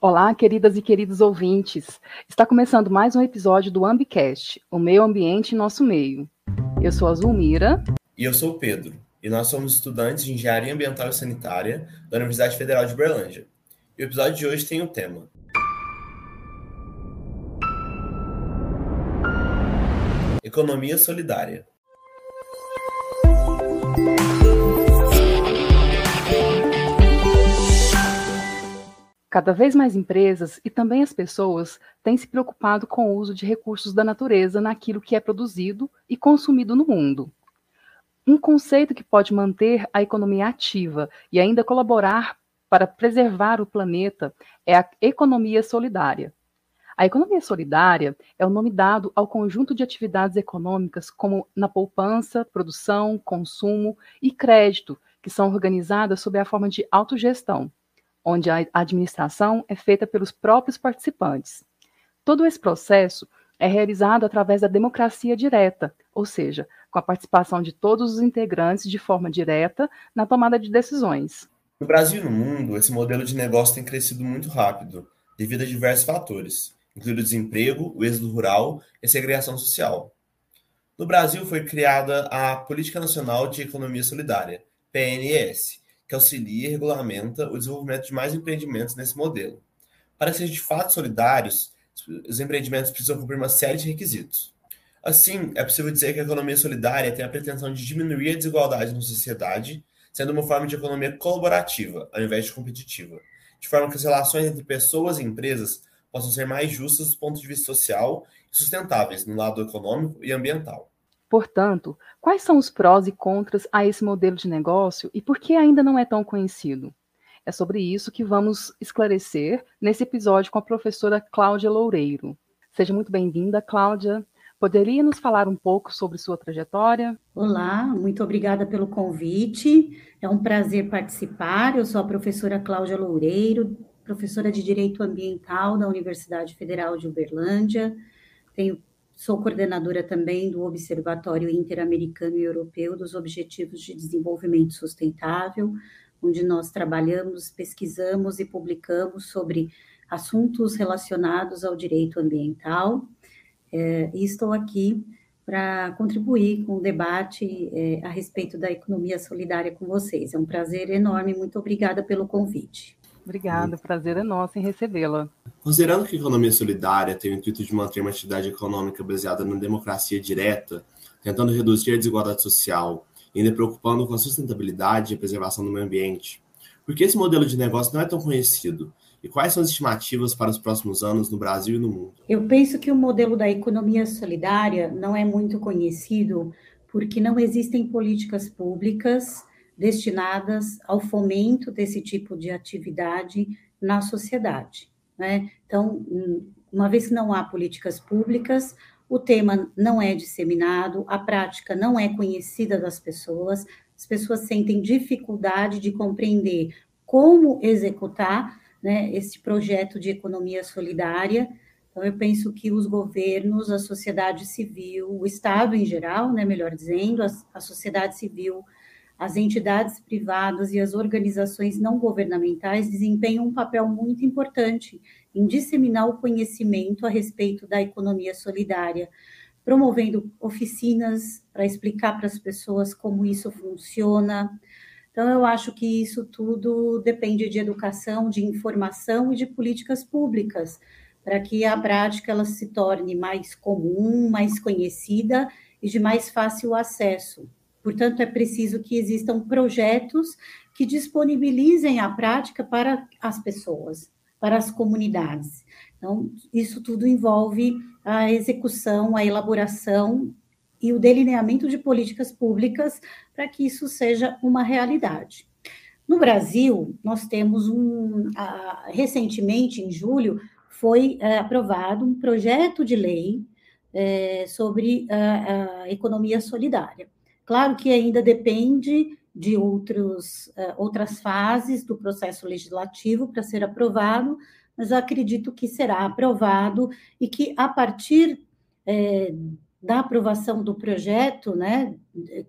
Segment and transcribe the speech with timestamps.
[0.00, 2.00] Olá, queridas e queridos ouvintes.
[2.28, 6.30] Está começando mais um episódio do Ambicast, o meio ambiente em nosso meio.
[6.80, 7.82] Eu sou a Zulmira.
[8.16, 8.94] E eu sou o Pedro.
[9.20, 13.48] E nós somos estudantes de Engenharia Ambiental e Sanitária da Universidade Federal de Berlândia.
[13.98, 15.28] E o episódio de hoje tem o tema
[20.44, 21.66] Economia Solidária.
[29.30, 33.44] Cada vez mais empresas e também as pessoas têm se preocupado com o uso de
[33.44, 37.30] recursos da natureza naquilo que é produzido e consumido no mundo.
[38.26, 42.38] Um conceito que pode manter a economia ativa e ainda colaborar
[42.70, 46.32] para preservar o planeta é a economia solidária.
[46.96, 52.46] A economia solidária é o nome dado ao conjunto de atividades econômicas como na poupança,
[52.46, 57.70] produção, consumo e crédito, que são organizadas sob a forma de autogestão
[58.28, 61.64] onde a administração é feita pelos próprios participantes.
[62.22, 63.26] Todo esse processo
[63.58, 68.90] é realizado através da democracia direta, ou seja, com a participação de todos os integrantes
[68.90, 71.48] de forma direta na tomada de decisões.
[71.80, 75.66] No Brasil e no mundo, esse modelo de negócio tem crescido muito rápido, devido a
[75.66, 80.12] diversos fatores, incluindo o desemprego, o êxodo rural e a segregação social.
[80.98, 84.62] No Brasil foi criada a Política Nacional de Economia Solidária,
[84.92, 89.62] PNS, que auxilia e regulamenta o desenvolvimento de mais empreendimentos nesse modelo.
[90.16, 91.72] Para ser de fato solidários,
[92.28, 94.54] os empreendimentos precisam cumprir uma série de requisitos.
[95.04, 98.94] Assim, é possível dizer que a economia solidária tem a pretensão de diminuir a desigualdade
[98.94, 103.20] na sociedade, sendo uma forma de economia colaborativa, ao invés de competitiva,
[103.60, 107.40] de forma que as relações entre pessoas e empresas possam ser mais justas do ponto
[107.40, 110.90] de vista social e sustentáveis no lado econômico e ambiental.
[111.28, 115.54] Portanto, quais são os prós e contras a esse modelo de negócio e por que
[115.54, 116.94] ainda não é tão conhecido?
[117.44, 122.36] É sobre isso que vamos esclarecer nesse episódio com a professora Cláudia Loureiro.
[122.72, 124.24] Seja muito bem-vinda, Cláudia.
[124.60, 127.18] Poderia nos falar um pouco sobre sua trajetória?
[127.34, 130.02] Olá, muito obrigada pelo convite.
[130.20, 131.78] É um prazer participar.
[131.78, 137.96] Eu sou a professora Cláudia Loureiro, professora de Direito Ambiental da Universidade Federal de Uberlândia.
[138.54, 138.82] Tenho
[139.18, 145.74] Sou coordenadora também do Observatório Interamericano e Europeu dos Objetivos de Desenvolvimento Sustentável,
[146.22, 149.72] onde nós trabalhamos, pesquisamos e publicamos sobre
[150.08, 153.08] assuntos relacionados ao direito ambiental.
[153.72, 155.04] É, e estou aqui
[155.44, 160.32] para contribuir com o debate é, a respeito da economia solidária com vocês.
[160.32, 162.97] É um prazer enorme, muito obrigada pelo convite.
[163.28, 165.28] Obrigada, o prazer é nosso em recebê-la.
[165.62, 169.56] Considerando que a economia solidária tem o intuito de manter uma atividade econômica baseada na
[169.56, 170.82] democracia direta,
[171.22, 175.70] tentando reduzir a desigualdade social e ainda preocupando com a sustentabilidade e a preservação do
[175.70, 176.42] meio ambiente,
[176.86, 178.90] por que esse modelo de negócio não é tão conhecido?
[179.22, 182.14] E quais são as estimativas para os próximos anos no Brasil e no mundo?
[182.26, 186.50] Eu penso que o modelo da economia solidária não é muito conhecido
[186.90, 189.44] porque não existem políticas públicas
[189.78, 193.46] destinadas ao fomento desse tipo de atividade
[193.80, 194.90] na sociedade.
[195.16, 195.50] Né?
[195.66, 196.04] Então,
[196.72, 198.74] uma vez que não há políticas públicas,
[199.08, 203.64] o tema não é disseminado, a prática não é conhecida das pessoas,
[203.96, 206.74] as pessoas sentem dificuldade de compreender
[207.06, 211.48] como executar né, esse projeto de economia solidária.
[211.90, 216.74] Então, eu penso que os governos, a sociedade civil, o Estado em geral, né, melhor
[216.74, 218.62] dizendo, a, a sociedade civil,
[219.18, 225.00] as entidades privadas e as organizações não governamentais desempenham um papel muito importante
[225.34, 229.08] em disseminar o conhecimento a respeito da economia solidária,
[229.64, 234.58] promovendo oficinas para explicar para as pessoas como isso funciona.
[235.10, 240.78] Então, eu acho que isso tudo depende de educação, de informação e de políticas públicas,
[241.24, 245.48] para que a prática ela se torne mais comum, mais conhecida
[245.82, 247.48] e de mais fácil acesso.
[247.88, 250.36] Portanto, é preciso que existam projetos
[250.74, 255.64] que disponibilizem a prática para as pessoas, para as comunidades.
[255.96, 260.34] Então, isso tudo envolve a execução, a elaboração
[260.82, 263.00] e o delineamento de políticas públicas
[263.34, 265.48] para que isso seja uma realidade.
[266.06, 268.28] No Brasil, nós temos um.
[268.88, 270.38] recentemente, em julho,
[270.68, 273.42] foi é, aprovado um projeto de lei
[273.94, 277.08] é, sobre a economia solidária.
[277.48, 284.36] Claro que ainda depende de outros, uh, outras fases do processo legislativo para ser aprovado,
[284.76, 288.46] mas acredito que será aprovado e que, a partir
[288.84, 289.34] é,
[289.82, 291.94] da aprovação do projeto, né,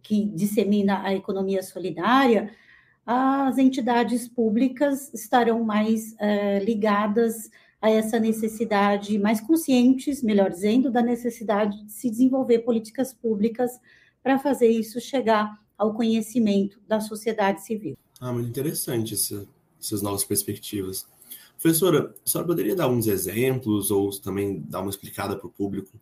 [0.03, 2.51] que dissemina a economia solidária,
[3.05, 7.49] as entidades públicas estarão mais uh, ligadas
[7.81, 13.79] a essa necessidade, mais conscientes, melhor dizendo, da necessidade de se desenvolver políticas públicas
[14.23, 17.97] para fazer isso chegar ao conhecimento da sociedade civil.
[18.19, 19.47] Ah, muito interessante essa,
[19.79, 21.07] essas novas perspectivas.
[21.61, 25.99] Professora, a senhora poderia dar uns exemplos ou também dar uma explicada para o público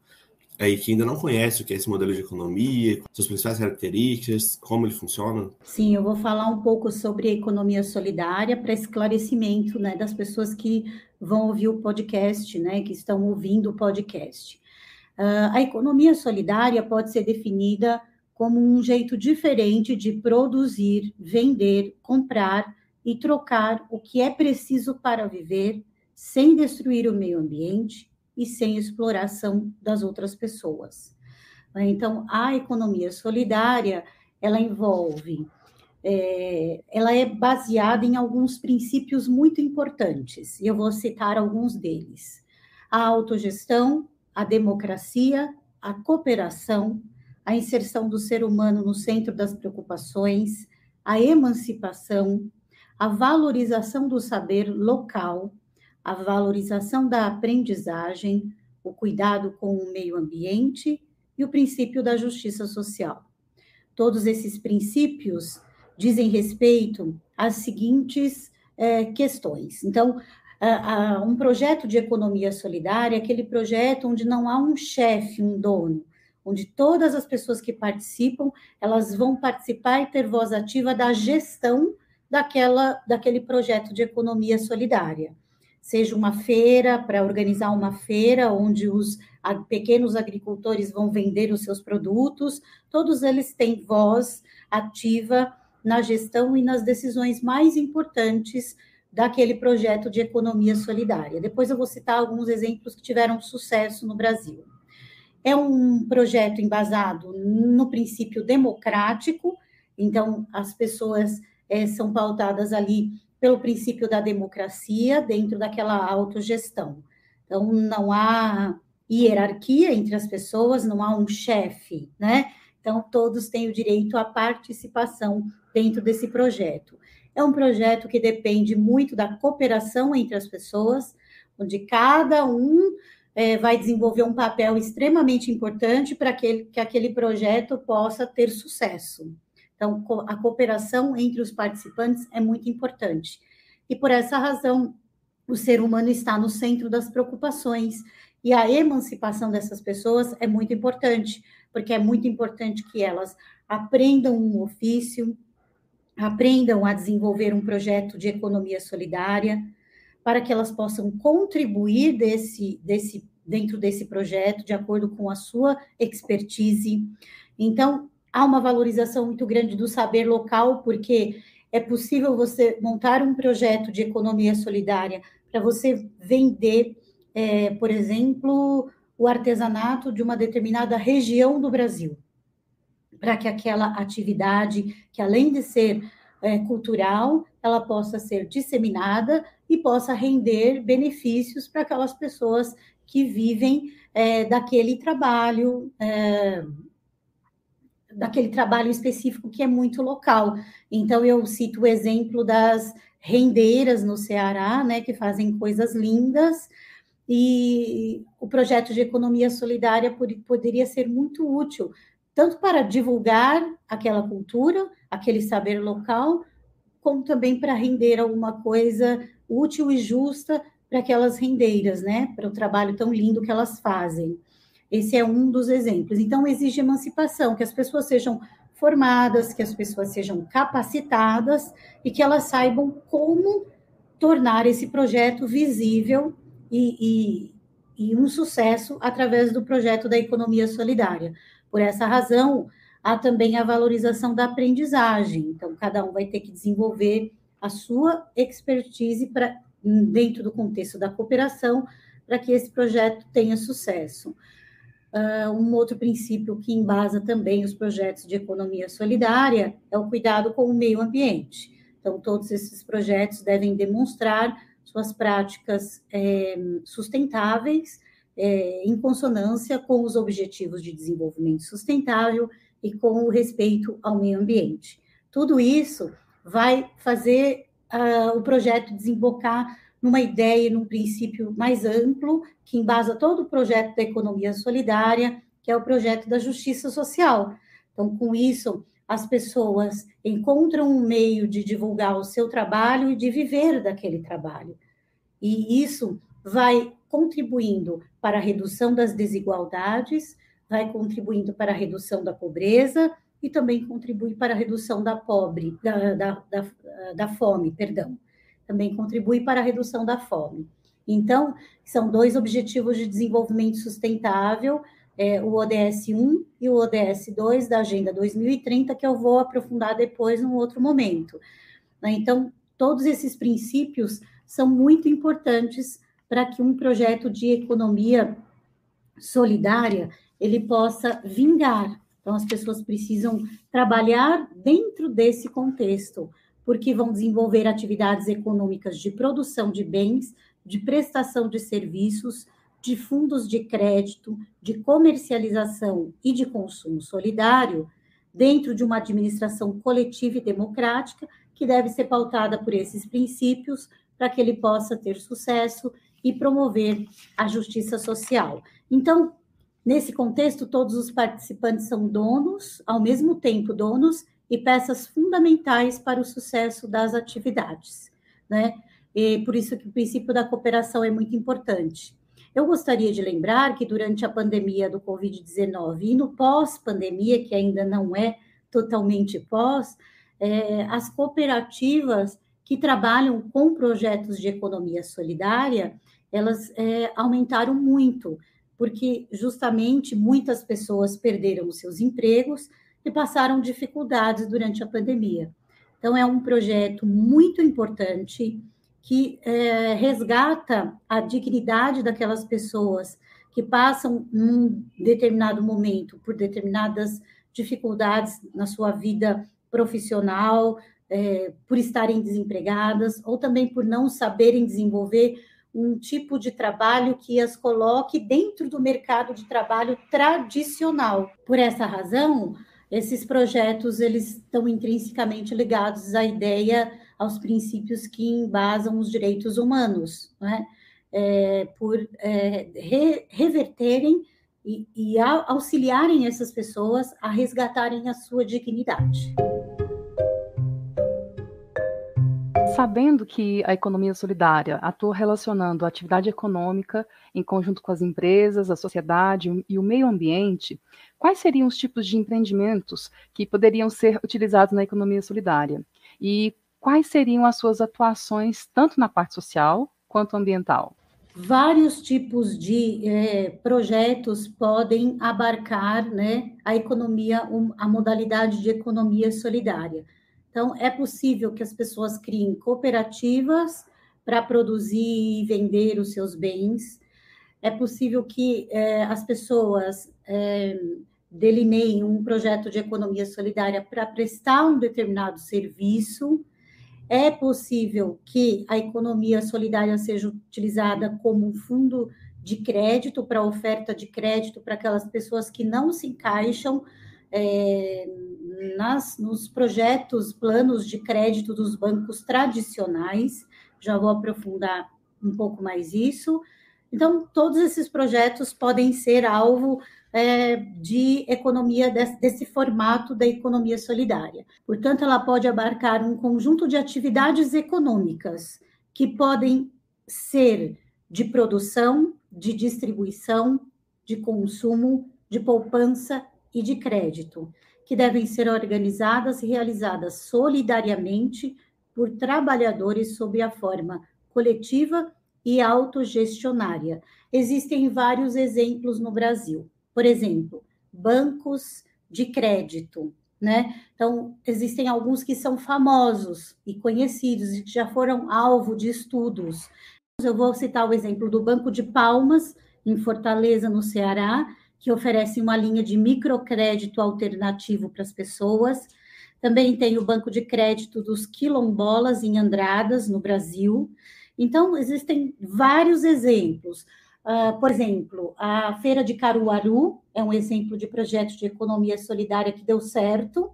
[0.59, 4.57] aí que ainda não conhece o que é esse modelo de economia, suas principais características,
[4.59, 5.49] como ele funciona?
[5.63, 10.53] Sim, eu vou falar um pouco sobre a economia solidária para esclarecimento né, das pessoas
[10.53, 10.85] que
[11.19, 14.59] vão ouvir o podcast, né, que estão ouvindo o podcast.
[15.17, 18.01] Uh, a economia solidária pode ser definida
[18.33, 25.27] como um jeito diferente de produzir, vender, comprar e trocar o que é preciso para
[25.27, 25.83] viver
[26.13, 31.15] sem destruir o meio ambiente e sem exploração das outras pessoas.
[31.75, 34.03] Então, a economia solidária,
[34.41, 35.47] ela envolve,
[36.03, 42.43] é, ela é baseada em alguns princípios muito importantes, e eu vou citar alguns deles.
[42.89, 45.51] A autogestão, a democracia,
[45.81, 47.01] a cooperação,
[47.43, 50.67] a inserção do ser humano no centro das preocupações,
[51.03, 52.47] a emancipação,
[52.99, 55.51] a valorização do saber local,
[56.03, 58.53] a valorização da aprendizagem,
[58.83, 61.01] o cuidado com o meio ambiente
[61.35, 63.25] e o princípio da justiça social.
[63.95, 65.59] Todos esses princípios
[65.97, 69.83] dizem respeito às seguintes é, questões.
[69.83, 70.21] Então,
[70.65, 76.03] a, um projeto de economia solidária aquele projeto onde não há um chefe, um dono,
[76.43, 78.51] onde todas as pessoas que participam,
[78.81, 81.93] elas vão participar e ter voz ativa da gestão
[82.29, 85.35] daquela, daquele projeto de economia solidária.
[85.81, 89.17] Seja uma feira, para organizar uma feira onde os
[89.69, 95.53] pequenos agricultores vão vender os seus produtos, todos eles têm voz ativa
[95.83, 98.75] na gestão e nas decisões mais importantes
[99.11, 101.41] daquele projeto de economia solidária.
[101.41, 104.65] Depois eu vou citar alguns exemplos que tiveram sucesso no Brasil.
[105.43, 109.57] É um projeto embasado no princípio democrático,
[109.97, 111.39] então as pessoas
[111.69, 117.03] é, são pautadas ali pelo princípio da democracia dentro daquela autogestão.
[117.45, 118.77] Então, não há
[119.09, 122.51] hierarquia entre as pessoas, não há um chefe, né?
[122.81, 126.97] Então, todos têm o direito à participação dentro desse projeto.
[127.37, 131.15] É um projeto que depende muito da cooperação entre as pessoas,
[131.55, 132.97] onde cada um
[133.35, 139.31] é, vai desenvolver um papel extremamente importante para que, que aquele projeto possa ter sucesso.
[139.75, 143.39] Então, a cooperação entre os participantes é muito importante.
[143.87, 144.95] E por essa razão,
[145.47, 148.01] o ser humano está no centro das preocupações.
[148.43, 153.37] E a emancipação dessas pessoas é muito importante, porque é muito importante que elas
[153.69, 155.37] aprendam um ofício,
[156.17, 159.61] aprendam a desenvolver um projeto de economia solidária,
[160.23, 165.77] para que elas possam contribuir desse, desse, dentro desse projeto, de acordo com a sua
[165.99, 167.07] expertise.
[167.57, 171.41] Então, há uma valorização muito grande do saber local, porque
[171.71, 175.21] é possível você montar um projeto de economia solidária
[175.51, 176.97] para você vender,
[177.33, 182.17] é, por exemplo, o artesanato de uma determinada região do Brasil,
[183.19, 186.03] para que aquela atividade, que além de ser
[186.41, 192.75] é, cultural, ela possa ser disseminada e possa render benefícios para aquelas pessoas
[193.05, 196.63] que vivem é, daquele trabalho é,
[198.17, 200.55] daquele trabalho específico que é muito local.
[200.91, 206.67] Então, eu cito o exemplo das rendeiras no Ceará, né, que fazem coisas lindas,
[207.29, 210.15] e o projeto de economia solidária
[210.45, 211.91] poderia ser muito útil,
[212.37, 216.45] tanto para divulgar aquela cultura, aquele saber local,
[217.01, 222.51] como também para render alguma coisa útil e justa para aquelas rendeiras, né, para o
[222.51, 224.39] trabalho tão lindo que elas fazem.
[224.91, 226.19] Esse é um dos exemplos.
[226.19, 228.39] Então, exige emancipação, que as pessoas sejam
[228.75, 231.73] formadas, que as pessoas sejam capacitadas
[232.05, 233.65] e que elas saibam como
[234.19, 236.35] tornar esse projeto visível
[236.69, 237.49] e,
[237.97, 241.33] e, e um sucesso através do projeto da economia solidária.
[241.71, 242.69] Por essa razão,
[243.03, 245.41] há também a valorização da aprendizagem.
[245.49, 249.31] Então, cada um vai ter que desenvolver a sua expertise
[249.83, 251.87] dentro do contexto da cooperação
[252.25, 254.35] para que esse projeto tenha sucesso.
[255.13, 260.53] Uh, um outro princípio que embasa também os projetos de economia solidária é o cuidado
[260.53, 261.71] com o meio ambiente.
[261.99, 267.99] Então, todos esses projetos devem demonstrar suas práticas é, sustentáveis,
[268.37, 272.49] é, em consonância com os objetivos de desenvolvimento sustentável
[272.83, 275.01] e com o respeito ao meio ambiente.
[275.31, 276.11] Tudo isso
[276.43, 283.41] vai fazer uh, o projeto desembocar numa ideia, num princípio mais amplo, que embasa todo
[283.41, 287.55] o projeto da economia solidária, que é o projeto da justiça social.
[287.91, 293.31] Então, com isso, as pessoas encontram um meio de divulgar o seu trabalho e de
[293.31, 294.77] viver daquele trabalho.
[295.41, 300.37] E isso vai contribuindo para a redução das desigualdades,
[300.69, 303.11] vai contribuindo para a redução da pobreza
[303.41, 306.65] e também contribui para a redução da pobre, da, da, da,
[307.15, 308.17] da fome, perdão.
[308.65, 310.67] Também contribui para a redução da fome.
[311.07, 314.81] Então, são dois objetivos de desenvolvimento sustentável,
[315.17, 319.95] é, o ODS 1 e o ODS 2 da Agenda 2030, que eu vou aprofundar
[319.95, 321.39] depois num outro momento.
[322.01, 322.11] Né?
[322.11, 328.37] Então, todos esses princípios são muito importantes para que um projeto de economia
[329.19, 331.99] solidária ele possa vingar.
[332.21, 336.29] Então, as pessoas precisam trabalhar dentro desse contexto,
[336.65, 342.45] porque vão desenvolver atividades econômicas de produção de bens, de prestação de serviços,
[342.81, 347.89] de fundos de crédito, de comercialização e de consumo solidário,
[348.33, 354.29] dentro de uma administração coletiva e democrática, que deve ser pautada por esses princípios, para
[354.29, 355.91] que ele possa ter sucesso
[356.23, 358.63] e promover a justiça social.
[358.89, 359.33] Então,
[359.85, 366.19] nesse contexto, todos os participantes são donos, ao mesmo tempo donos e peças fundamentais para
[366.19, 368.11] o sucesso das atividades,
[368.49, 368.73] né?
[369.13, 372.15] E por isso que o princípio da cooperação é muito importante.
[372.53, 377.85] Eu gostaria de lembrar que durante a pandemia do Covid-19 e no pós-pandemia, que ainda
[377.85, 378.37] não é
[378.71, 379.97] totalmente pós,
[380.39, 385.95] é, as cooperativas que trabalham com projetos de economia solidária,
[386.29, 388.37] elas é, aumentaram muito,
[388.77, 392.69] porque justamente muitas pessoas perderam os seus empregos
[393.05, 395.49] e passaram dificuldades durante a pandemia.
[395.97, 398.61] Então, é um projeto muito importante
[399.01, 403.17] que é, resgata a dignidade daquelas pessoas
[403.53, 407.21] que passam num determinado momento por determinadas
[407.53, 410.77] dificuldades na sua vida profissional,
[411.09, 417.39] é, por estarem desempregadas, ou também por não saberem desenvolver um tipo de trabalho que
[417.39, 421.31] as coloque dentro do mercado de trabalho tradicional.
[421.45, 422.55] Por essa razão,
[422.89, 430.33] esses projetos eles estão intrinsecamente ligados à ideia aos princípios que embasam os direitos humanos,
[430.39, 430.65] né?
[431.11, 434.23] é, por é, re, reverterem
[434.65, 439.33] e, e auxiliarem essas pessoas a resgatarem a sua dignidade.
[442.77, 448.69] Sabendo que a economia solidária atua relacionando a atividade econômica em conjunto com as empresas,
[448.69, 450.79] a sociedade e o meio ambiente,
[451.17, 455.83] quais seriam os tipos de empreendimentos que poderiam ser utilizados na economia solidária?
[456.21, 460.95] E quais seriam as suas atuações, tanto na parte social quanto ambiental?
[461.35, 467.41] Vários tipos de é, projetos podem abarcar né, a economia,
[467.75, 470.05] a modalidade de economia solidária.
[470.57, 473.85] Então, é possível que as pessoas criem cooperativas
[474.25, 476.99] para produzir e vender os seus bens.
[477.61, 480.75] É possível que é, as pessoas é,
[481.29, 486.43] delineiem um projeto de economia solidária para prestar um determinado serviço
[487.07, 492.09] é possível que a economia solidária seja utilizada como um fundo
[492.41, 496.83] de crédito para oferta de crédito para aquelas pessoas que não se encaixam
[497.31, 498.07] é,
[498.77, 503.45] nas, nos projetos, planos de crédito dos bancos tradicionais.
[503.79, 504.89] Já vou aprofundar
[505.23, 506.41] um pouco mais isso.
[506.91, 509.81] Então, todos esses projetos podem ser alvo
[510.13, 514.45] é, de economia desse, desse, formato da economia solidária.
[514.65, 518.59] Portanto, ela pode abarcar um conjunto de atividades econômicas
[518.93, 519.71] que podem
[520.07, 520.79] ser
[521.09, 523.59] de produção, de distribuição,
[524.05, 527.51] de consumo, de poupança e de crédito,
[527.85, 531.55] que devem ser organizadas e realizadas solidariamente
[531.93, 535.11] por trabalhadores sob a forma coletiva
[535.43, 537.01] e autogestionária.
[537.31, 539.69] Existem vários exemplos no Brasil.
[539.93, 543.81] Por exemplo, bancos de crédito, né?
[543.95, 549.69] Então, existem alguns que são famosos e conhecidos e que já foram alvo de estudos.
[550.21, 554.47] Eu vou citar o exemplo do Banco de Palmas, em Fortaleza, no Ceará,
[554.79, 558.87] que oferece uma linha de microcrédito alternativo para as pessoas.
[559.41, 563.89] Também tem o Banco de Crédito dos Quilombolas, em Andradas, no Brasil.
[564.37, 566.85] Então, existem vários exemplos.
[567.25, 572.53] Uh, por exemplo, a Feira de Caruaru é um exemplo de projeto de economia solidária
[572.53, 573.51] que deu certo.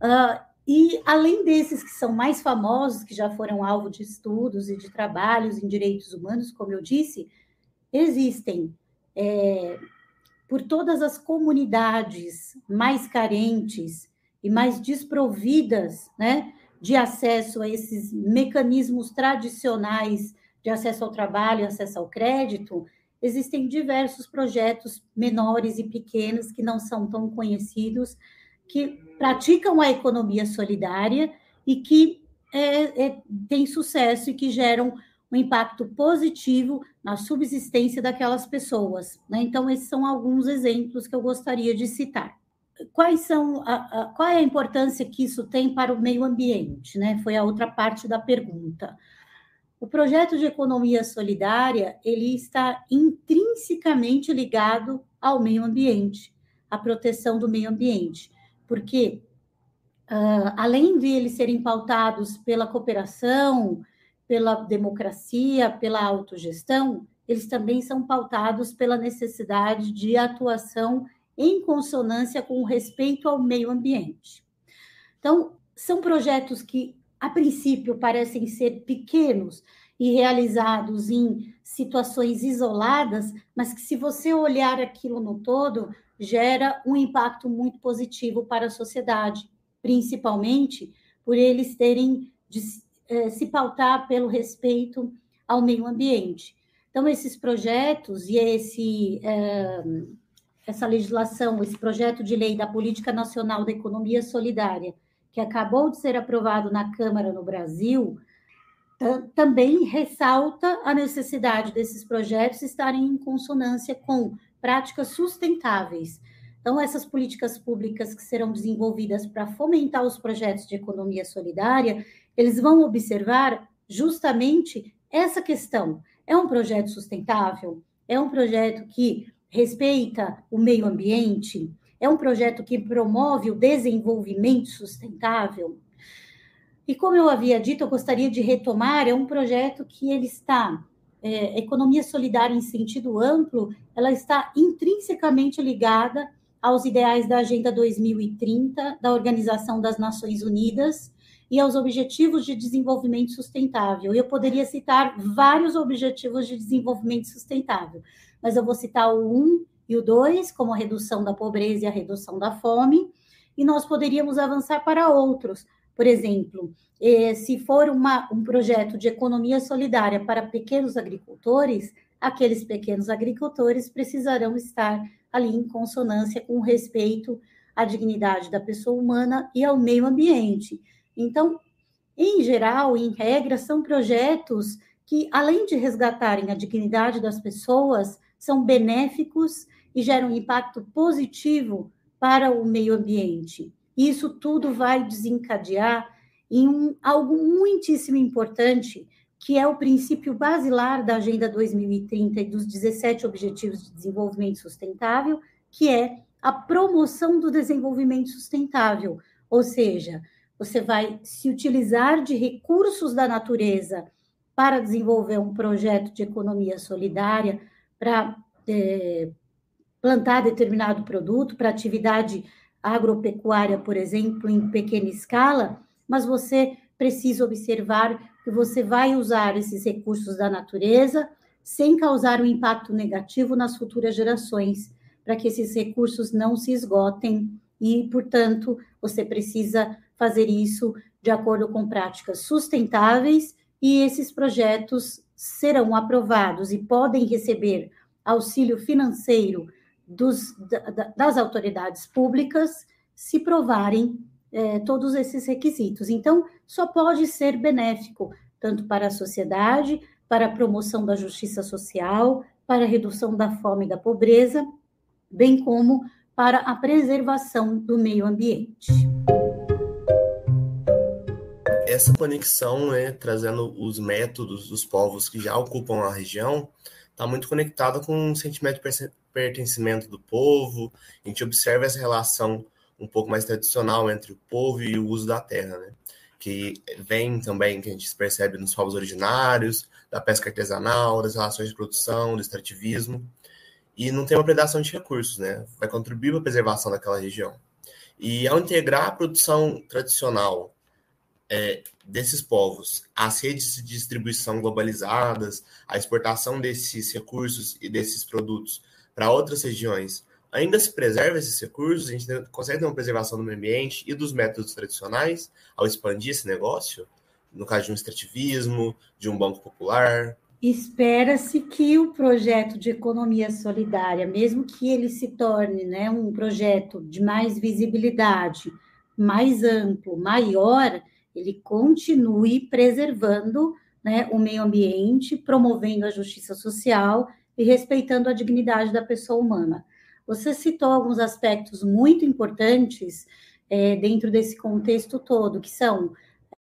[0.00, 4.76] Uh, e além desses que são mais famosos, que já foram alvo de estudos e
[4.76, 7.28] de trabalhos em direitos humanos, como eu disse,
[7.92, 8.72] existem
[9.16, 9.78] é,
[10.50, 14.10] por todas as comunidades mais carentes
[14.42, 22.00] e mais desprovidas né, de acesso a esses mecanismos tradicionais de acesso ao trabalho, acesso
[22.00, 22.84] ao crédito,
[23.22, 28.16] existem diversos projetos menores e pequenos que não são tão conhecidos,
[28.66, 28.88] que
[29.18, 31.32] praticam a economia solidária
[31.64, 34.94] e que é, é, têm sucesso e que geram
[35.30, 39.20] um impacto positivo na subsistência daquelas pessoas.
[39.28, 39.42] Né?
[39.42, 42.38] Então, esses são alguns exemplos que eu gostaria de citar.
[42.92, 46.98] Quais são a, a, qual é a importância que isso tem para o meio ambiente?
[46.98, 47.20] Né?
[47.22, 48.96] Foi a outra parte da pergunta.
[49.78, 56.34] O projeto de economia solidária ele está intrinsecamente ligado ao meio ambiente,
[56.70, 58.30] à proteção do meio ambiente,
[58.66, 59.22] porque
[60.10, 63.82] uh, além de eles serem pautados pela cooperação,
[64.30, 71.04] pela democracia, pela autogestão, eles também são pautados pela necessidade de atuação
[71.36, 74.44] em consonância com o respeito ao meio ambiente.
[75.18, 79.64] Então, são projetos que a princípio parecem ser pequenos
[79.98, 86.94] e realizados em situações isoladas, mas que se você olhar aquilo no todo, gera um
[86.94, 89.50] impacto muito positivo para a sociedade,
[89.82, 90.94] principalmente
[91.24, 92.32] por eles terem
[93.30, 95.12] se pautar pelo respeito
[95.46, 96.56] ao meio ambiente.
[96.90, 99.84] Então, esses projetos e esse, eh,
[100.66, 104.94] essa legislação, esse projeto de lei da Política Nacional da Economia Solidária,
[105.32, 108.18] que acabou de ser aprovado na Câmara no Brasil,
[109.34, 116.20] também ressalta a necessidade desses projetos estarem em consonância com práticas sustentáveis.
[116.60, 122.04] Então, essas políticas públicas que serão desenvolvidas para fomentar os projetos de economia solidária,
[122.40, 126.02] eles vão observar justamente essa questão.
[126.26, 127.82] É um projeto sustentável?
[128.08, 131.70] É um projeto que respeita o meio ambiente?
[132.00, 135.78] É um projeto que promove o desenvolvimento sustentável?
[136.88, 140.82] E como eu havia dito, eu gostaria de retomar, é um projeto que ele está,
[141.22, 146.26] é, economia solidária em sentido amplo, ela está intrinsecamente ligada
[146.62, 151.12] aos ideais da Agenda 2030 da Organização das Nações Unidas
[151.50, 154.14] e aos Objetivos de Desenvolvimento Sustentável.
[154.14, 158.02] Eu poderia citar vários Objetivos de Desenvolvimento Sustentável,
[158.40, 161.88] mas eu vou citar o 1 e o 2, como a redução da pobreza e
[161.88, 163.10] a redução da fome,
[163.58, 165.66] e nós poderíamos avançar para outros.
[165.96, 172.62] Por exemplo, eh, se for uma, um projeto de economia solidária para pequenos agricultores, aqueles
[172.62, 177.40] pequenos agricultores precisarão estar ali em consonância com respeito
[177.74, 180.80] à dignidade da pessoa humana e ao meio ambiente.
[181.16, 181.60] Então,
[182.16, 188.64] em geral, em regra, são projetos que, além de resgatarem a dignidade das pessoas, são
[188.64, 193.72] benéficos e geram impacto positivo para o meio ambiente.
[193.96, 196.08] Isso tudo vai desencadear
[196.50, 199.06] em um, algo muitíssimo importante,
[199.38, 205.40] que é o princípio basilar da Agenda 2030 e dos 17 Objetivos de Desenvolvimento Sustentável,
[205.70, 209.18] que é a promoção do desenvolvimento sustentável,
[209.48, 210.22] ou seja,
[210.60, 214.04] você vai se utilizar de recursos da natureza
[214.54, 217.58] para desenvolver um projeto de economia solidária,
[217.98, 218.36] para
[218.68, 219.30] é,
[220.02, 222.44] plantar determinado produto, para atividade
[222.82, 229.82] agropecuária, por exemplo, em pequena escala, mas você precisa observar que você vai usar esses
[229.82, 231.26] recursos da natureza
[231.62, 234.94] sem causar um impacto negativo nas futuras gerações,
[235.24, 241.66] para que esses recursos não se esgotem e, portanto, você precisa fazer isso de acordo
[241.68, 247.90] com práticas sustentáveis e esses projetos serão aprovados e podem receber
[248.22, 249.66] auxílio financeiro
[250.06, 250.54] dos,
[251.16, 254.18] das autoridades públicas se provarem
[254.52, 256.10] é, todos esses requisitos.
[256.10, 258.30] Então, só pode ser benéfico,
[258.60, 263.86] tanto para a sociedade, para a promoção da justiça social, para a redução da fome
[263.86, 264.66] e da pobreza,
[265.30, 266.04] bem como
[266.36, 268.92] para a preservação do meio ambiente.
[272.00, 276.66] Essa conexão, né, trazendo os métodos dos povos que já ocupam a região,
[277.10, 280.90] está muito conectada com o sentimento de pertencimento do povo.
[281.22, 282.64] A gente observa essa relação
[282.98, 285.92] um pouco mais tradicional entre o povo e o uso da terra, né?
[286.38, 291.68] Que vem também, que a gente percebe nos povos originários, da pesca artesanal, das relações
[291.68, 293.30] de produção, do extrativismo.
[293.94, 295.66] E não tem uma predação de recursos, né?
[295.78, 297.60] Vai contribuir para a preservação daquela região.
[298.18, 300.74] E ao integrar a produção tradicional
[301.50, 308.82] é, desses povos às redes de distribuição globalizadas, a exportação desses recursos e desses produtos
[309.14, 312.08] para outras regiões, ainda se preserva esses recursos?
[312.08, 316.30] A gente consegue ter uma preservação do meio ambiente e dos métodos tradicionais ao expandir
[316.30, 317.06] esse negócio?
[317.52, 320.36] No caso de um extrativismo, de um banco popular?
[320.62, 327.00] Espera-se que o projeto de economia solidária, mesmo que ele se torne né, um projeto
[327.00, 328.70] de mais visibilidade,
[329.16, 331.02] mais amplo, maior,
[331.34, 338.92] ele continue preservando né, o meio ambiente, promovendo a justiça social e respeitando a dignidade
[338.92, 339.84] da pessoa humana.
[340.26, 343.26] Você citou alguns aspectos muito importantes
[343.68, 346.12] é, dentro desse contexto todo, que são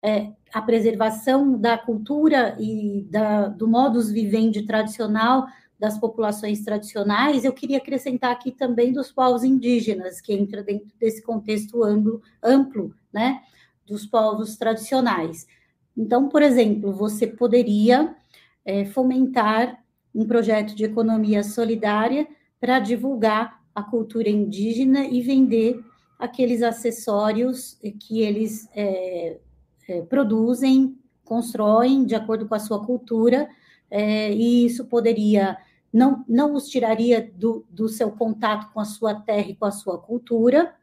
[0.01, 5.47] é, a preservação da cultura e da, do modus vivendi tradicional
[5.79, 11.21] das populações tradicionais, eu queria acrescentar aqui também dos povos indígenas, que entra dentro desse
[11.21, 13.41] contexto amplo, amplo né,
[13.87, 15.47] dos povos tradicionais.
[15.95, 18.15] Então, por exemplo, você poderia
[18.63, 22.27] é, fomentar um projeto de economia solidária
[22.59, 25.79] para divulgar a cultura indígena e vender
[26.19, 29.39] aqueles acessórios que eles é,
[29.87, 33.47] é, produzem, constroem de acordo com a sua cultura,
[33.89, 35.57] é, e isso poderia
[35.93, 39.71] não, não os tiraria do, do seu contato com a sua terra e com a
[39.71, 40.75] sua cultura,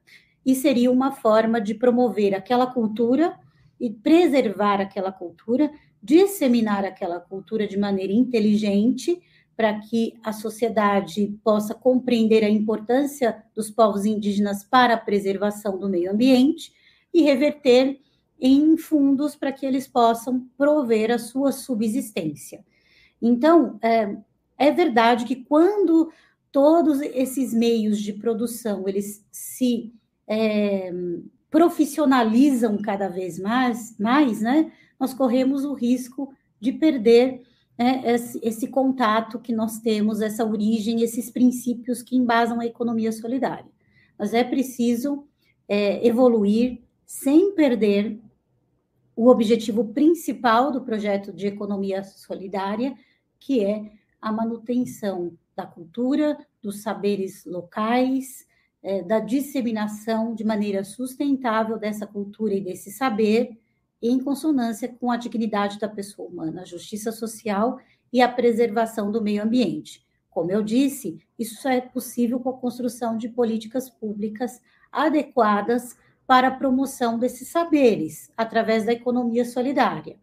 [0.45, 3.39] e seria uma forma de promover aquela cultura
[3.81, 5.71] e preservar aquela cultura,
[6.03, 9.21] disseminar aquela cultura de maneira inteligente,
[9.57, 15.89] para que a sociedade possa compreender a importância dos povos indígenas para a preservação do
[15.89, 16.73] meio ambiente
[17.13, 18.01] e reverter
[18.41, 22.65] em fundos para que eles possam prover a sua subsistência.
[23.23, 24.17] Então, é,
[24.59, 26.11] é verdade que quando
[26.51, 29.93] todos esses meios de produção eles se
[30.27, 30.93] é,
[31.51, 37.43] profissionalizam cada vez mais, mais, né, nós corremos o risco de perder
[37.79, 43.13] né, esse, esse, contato que nós temos, essa origem, esses princípios que embasam a economia
[43.13, 43.71] solidária.
[44.19, 45.27] Mas é preciso
[45.69, 48.21] é, evoluir sem perder
[49.17, 52.97] o objetivo principal do projeto de economia solidária,
[53.39, 58.47] que é a manutenção da cultura, dos saberes locais,
[58.85, 63.59] é, da disseminação de maneira sustentável dessa cultura e desse saber,
[64.03, 67.79] em consonância com a dignidade da pessoa humana, a justiça social
[68.13, 70.05] e a preservação do meio ambiente.
[70.29, 74.61] Como eu disse, isso é possível com a construção de políticas públicas
[74.93, 80.19] adequadas para a promoção desses saberes, através da economia solidária.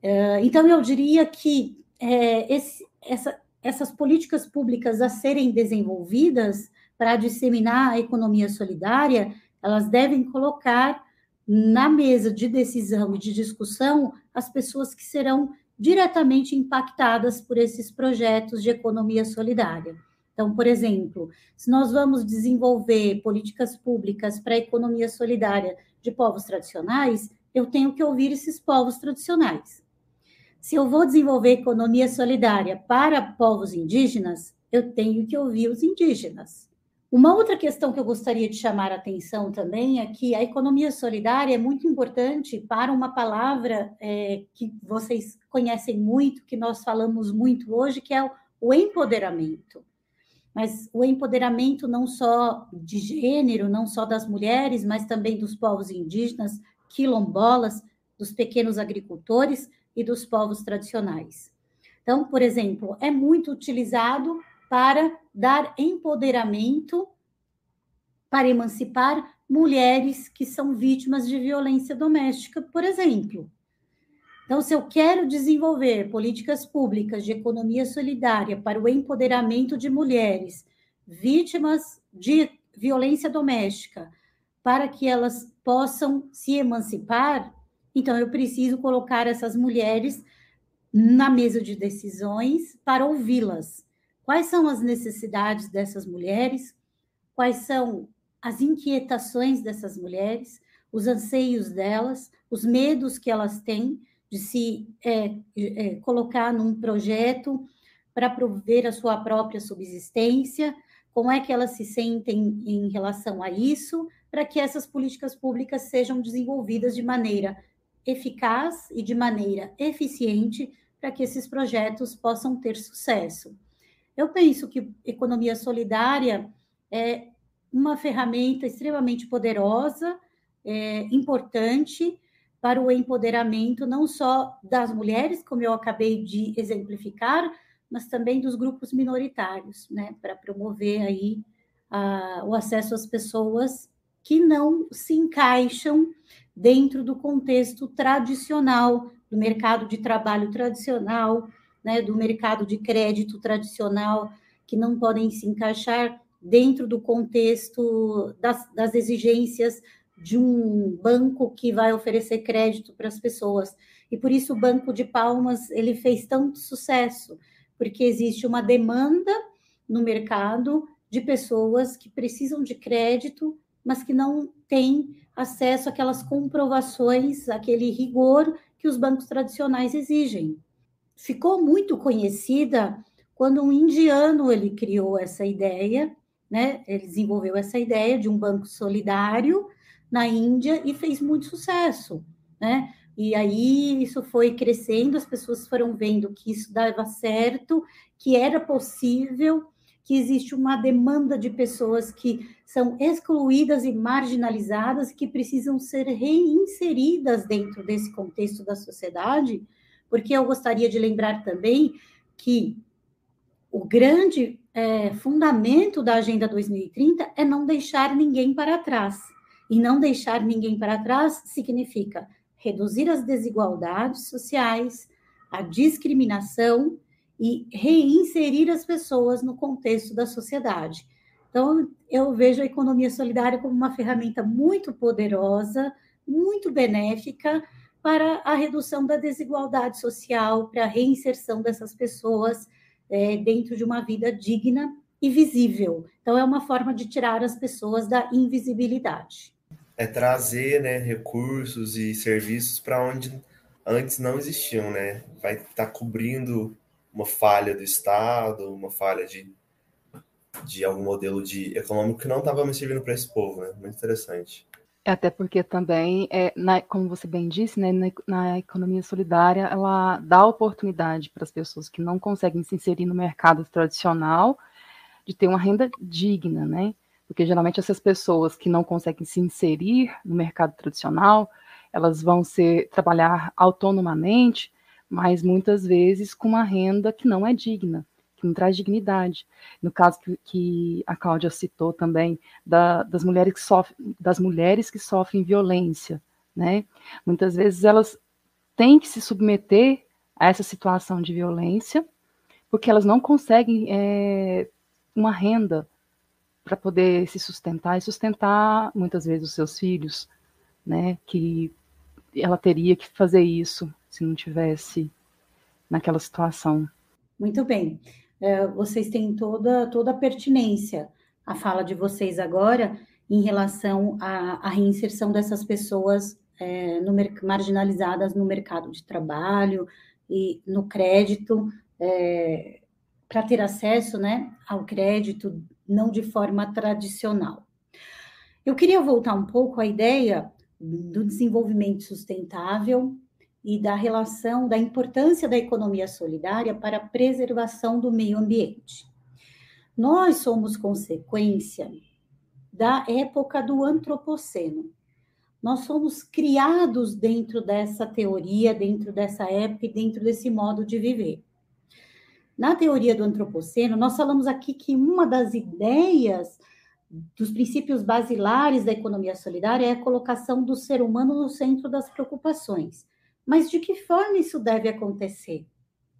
[0.00, 7.16] É, então, eu diria que é, esse, essa, essas políticas públicas a serem desenvolvidas para
[7.16, 9.32] disseminar a economia solidária,
[9.62, 11.02] elas devem colocar
[11.46, 17.90] na mesa de decisão e de discussão as pessoas que serão diretamente impactadas por esses
[17.90, 19.96] projetos de economia solidária.
[20.34, 26.44] Então, por exemplo, se nós vamos desenvolver políticas públicas para a economia solidária de povos
[26.44, 29.82] tradicionais, eu tenho que ouvir esses povos tradicionais.
[30.60, 36.68] Se eu vou desenvolver economia solidária para povos indígenas, eu tenho que ouvir os indígenas.
[37.10, 40.92] Uma outra questão que eu gostaria de chamar a atenção também é que a economia
[40.92, 47.32] solidária é muito importante para uma palavra é, que vocês conhecem muito, que nós falamos
[47.32, 49.82] muito hoje, que é o, empoderamento.
[50.54, 55.90] Mas o empoderamento não só de gênero, não só das mulheres, mas também dos povos
[55.90, 57.82] indígenas, quilombolas,
[58.18, 61.50] dos pequenos agricultores e dos povos tradicionais.
[62.02, 67.06] Então, por exemplo, é muito utilizado para dar empoderamento,
[68.28, 73.48] para emancipar mulheres que são vítimas de violência doméstica, por exemplo.
[74.44, 80.66] Então, se eu quero desenvolver políticas públicas de economia solidária para o empoderamento de mulheres
[81.06, 84.10] vítimas de violência doméstica,
[84.60, 87.54] para que elas possam se emancipar,
[87.94, 90.20] então eu preciso colocar essas mulheres
[90.92, 93.87] na mesa de decisões para ouvi-las.
[94.28, 96.76] Quais são as necessidades dessas mulheres?
[97.34, 98.10] Quais são
[98.42, 100.60] as inquietações dessas mulheres?
[100.92, 102.30] Os anseios delas?
[102.50, 103.98] Os medos que elas têm
[104.30, 107.66] de se é, é, colocar num projeto
[108.12, 110.74] para prover a sua própria subsistência?
[111.14, 114.10] Como é que elas se sentem em relação a isso?
[114.30, 117.56] Para que essas políticas públicas sejam desenvolvidas de maneira
[118.04, 123.56] eficaz e de maneira eficiente para que esses projetos possam ter sucesso.
[124.18, 126.52] Eu penso que economia solidária
[126.90, 127.28] é,
[127.72, 130.18] uma ferramenta extremamente poderosa,
[130.64, 132.20] é, importante
[132.60, 137.48] para o empoderamento não só das mulheres, como eu acabei de exemplificar,
[137.88, 141.40] mas também dos grupos minoritários, né, para promover aí
[141.88, 143.88] a, o acesso às pessoas
[144.24, 146.12] que não se encaixam
[146.56, 151.48] dentro do contexto tradicional do mercado de trabalho tradicional,
[151.88, 154.30] né, do mercado de crédito tradicional,
[154.66, 159.80] que não podem se encaixar dentro do contexto das, das exigências
[160.22, 163.74] de um banco que vai oferecer crédito para as pessoas.
[164.10, 167.38] E por isso o Banco de Palmas ele fez tanto sucesso,
[167.78, 169.32] porque existe uma demanda
[169.88, 177.48] no mercado de pessoas que precisam de crédito, mas que não têm acesso àquelas comprovações,
[177.48, 180.58] aquele rigor que os bancos tradicionais exigem.
[181.18, 183.04] Ficou muito conhecida
[183.34, 186.14] quando um indiano ele criou essa ideia,
[186.48, 186.84] né?
[186.86, 189.66] Ele desenvolveu essa ideia de um banco solidário
[190.08, 192.24] na Índia e fez muito sucesso,
[192.60, 192.94] né?
[193.16, 197.82] E aí isso foi crescendo, as pessoas foram vendo que isso dava certo,
[198.16, 199.64] que era possível,
[200.04, 207.44] que existe uma demanda de pessoas que são excluídas e marginalizadas, que precisam ser reinseridas
[207.44, 209.66] dentro desse contexto da sociedade,
[210.08, 211.94] porque eu gostaria de lembrar também
[212.36, 212.76] que
[213.70, 219.20] o grande é, fundamento da Agenda 2030 é não deixar ninguém para trás.
[219.70, 225.08] E não deixar ninguém para trás significa reduzir as desigualdades sociais,
[225.50, 226.98] a discriminação
[227.38, 231.06] e reinserir as pessoas no contexto da sociedade.
[231.50, 235.92] Então, eu vejo a economia solidária como uma ferramenta muito poderosa,
[236.26, 237.62] muito benéfica
[238.02, 242.68] para a redução da desigualdade social, para a reinserção dessas pessoas
[243.10, 246.04] é, dentro de uma vida digna e visível.
[246.22, 249.52] Então, é uma forma de tirar as pessoas da invisibilidade
[249.98, 253.42] é trazer né, recursos e serviços para onde
[253.84, 255.24] antes não existiam, né?
[255.42, 256.76] Vai estar tá cobrindo
[257.12, 259.52] uma falha do Estado, uma falha de,
[260.64, 263.72] de algum modelo de econômico que não estava me servindo para esse povo, né?
[263.80, 264.64] Muito interessante.
[265.04, 269.62] É, até porque também, é, na, como você bem disse, né, na, na, economia solidária,
[269.66, 274.58] ela dá oportunidade para as pessoas que não conseguem se inserir no mercado tradicional
[275.26, 276.94] de ter uma renda digna, né?
[277.28, 281.50] porque geralmente essas pessoas que não conseguem se inserir no mercado tradicional,
[281.92, 284.72] elas vão ser trabalhar autonomamente,
[285.08, 288.04] mas muitas vezes com uma renda que não é digna,
[288.38, 289.46] que não traz dignidade.
[289.82, 294.90] No caso que, que a Cláudia citou também da, das mulheres que sofrem, das mulheres
[294.90, 296.22] que sofrem violência,
[296.54, 296.84] né?
[297.26, 298.18] Muitas vezes elas
[298.76, 300.04] têm que se submeter
[300.36, 302.06] a essa situação de violência,
[302.70, 304.68] porque elas não conseguem é,
[305.14, 305.88] uma renda
[306.64, 310.28] para poder se sustentar e sustentar muitas vezes os seus filhos,
[310.86, 311.18] né?
[311.26, 311.72] Que
[312.36, 315.10] ela teria que fazer isso se não tivesse
[315.88, 316.88] naquela situação.
[317.38, 318.00] Muito bem.
[318.40, 321.08] É, vocês têm toda, toda a pertinência
[321.48, 328.34] a fala de vocês agora em relação à, à reinserção dessas pessoas é, no, marginalizadas
[328.34, 329.86] no mercado de trabalho
[330.28, 332.80] e no crédito, é,
[333.26, 337.66] para ter acesso né, ao crédito não de forma tradicional.
[338.64, 343.16] Eu queria voltar um pouco à ideia do desenvolvimento sustentável
[343.64, 349.06] e da relação da importância da economia solidária para a preservação do meio ambiente.
[349.96, 351.90] Nós somos consequência
[352.72, 354.90] da época do antropoceno.
[355.60, 361.42] Nós somos criados dentro dessa teoria, dentro dessa época dentro desse modo de viver.
[362.56, 366.58] Na teoria do antropoceno, nós falamos aqui que uma das ideias
[367.36, 372.10] dos princípios basilares da economia solidária é a colocação do ser humano no centro das
[372.10, 373.06] preocupações.
[373.48, 375.66] Mas de que forma isso deve acontecer?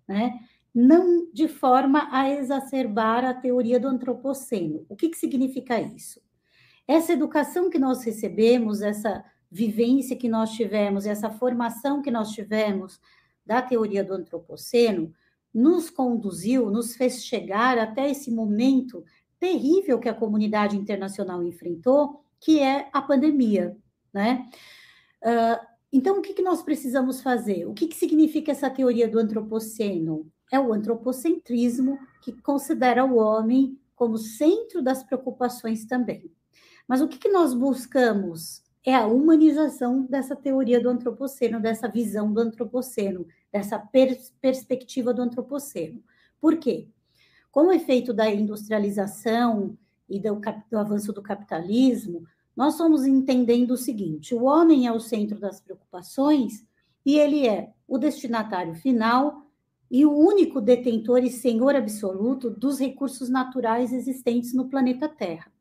[0.08, 0.40] Né?
[0.74, 4.86] Não de forma a exacerbar a teoria do antropoceno.
[4.88, 6.22] O que, que significa isso?
[6.86, 12.98] Essa educação que nós recebemos, essa vivência que nós tivemos, essa formação que nós tivemos
[13.44, 15.12] da teoria do antropoceno,
[15.52, 19.04] nos conduziu, nos fez chegar até esse momento
[19.38, 23.76] terrível que a comunidade internacional enfrentou, que é a pandemia,
[24.14, 24.48] né?
[25.22, 27.66] Uh, então, o que, que nós precisamos fazer?
[27.66, 30.30] O que, que significa essa teoria do antropoceno?
[30.52, 36.30] É o antropocentrismo que considera o homem como centro das preocupações também.
[36.86, 38.62] Mas o que, que nós buscamos?
[38.84, 45.20] É a humanização dessa teoria do antropoceno, dessa visão do antropoceno, dessa pers perspectiva do
[45.20, 46.02] antropoceno.
[46.40, 46.88] Por quê?
[47.50, 49.76] Com o efeito da industrialização
[50.08, 52.24] e do, do avanço do capitalismo,
[52.58, 56.66] nós estamos entendendo o seguinte: o homem é o centro das preocupações
[57.06, 59.46] e ele é o destinatário final
[59.88, 65.52] e o único detentor e senhor absoluto dos recursos naturais existentes no planeta Terra.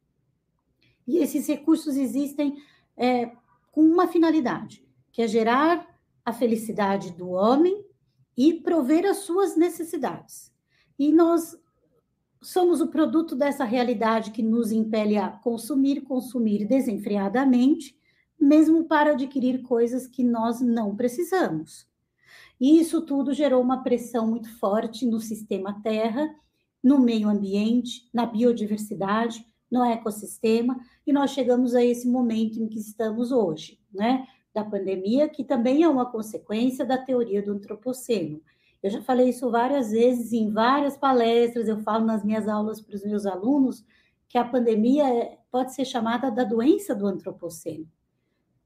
[1.07, 2.57] E esses recursos existem
[2.97, 3.31] é,
[3.71, 5.88] com uma finalidade, que é gerar
[6.25, 7.86] a felicidade do homem
[8.36, 10.51] e prover as suas necessidades.
[10.97, 11.55] E nós
[12.41, 17.97] somos o produto dessa realidade que nos impele a consumir, consumir desenfreadamente,
[18.39, 21.88] mesmo para adquirir coisas que nós não precisamos.
[22.60, 26.34] E isso tudo gerou uma pressão muito forte no sistema Terra,
[26.84, 32.80] no meio ambiente, na biodiversidade, no ecossistema, e nós chegamos a esse momento em que
[32.80, 34.26] estamos hoje, né?
[34.54, 38.41] Da pandemia, que também é uma consequência da teoria do antropoceno.
[38.81, 42.95] Eu já falei isso várias vezes em várias palestras, eu falo nas minhas aulas para
[42.95, 43.83] os meus alunos
[44.29, 47.87] que a pandemia é, pode ser chamada da doença do antropoceno.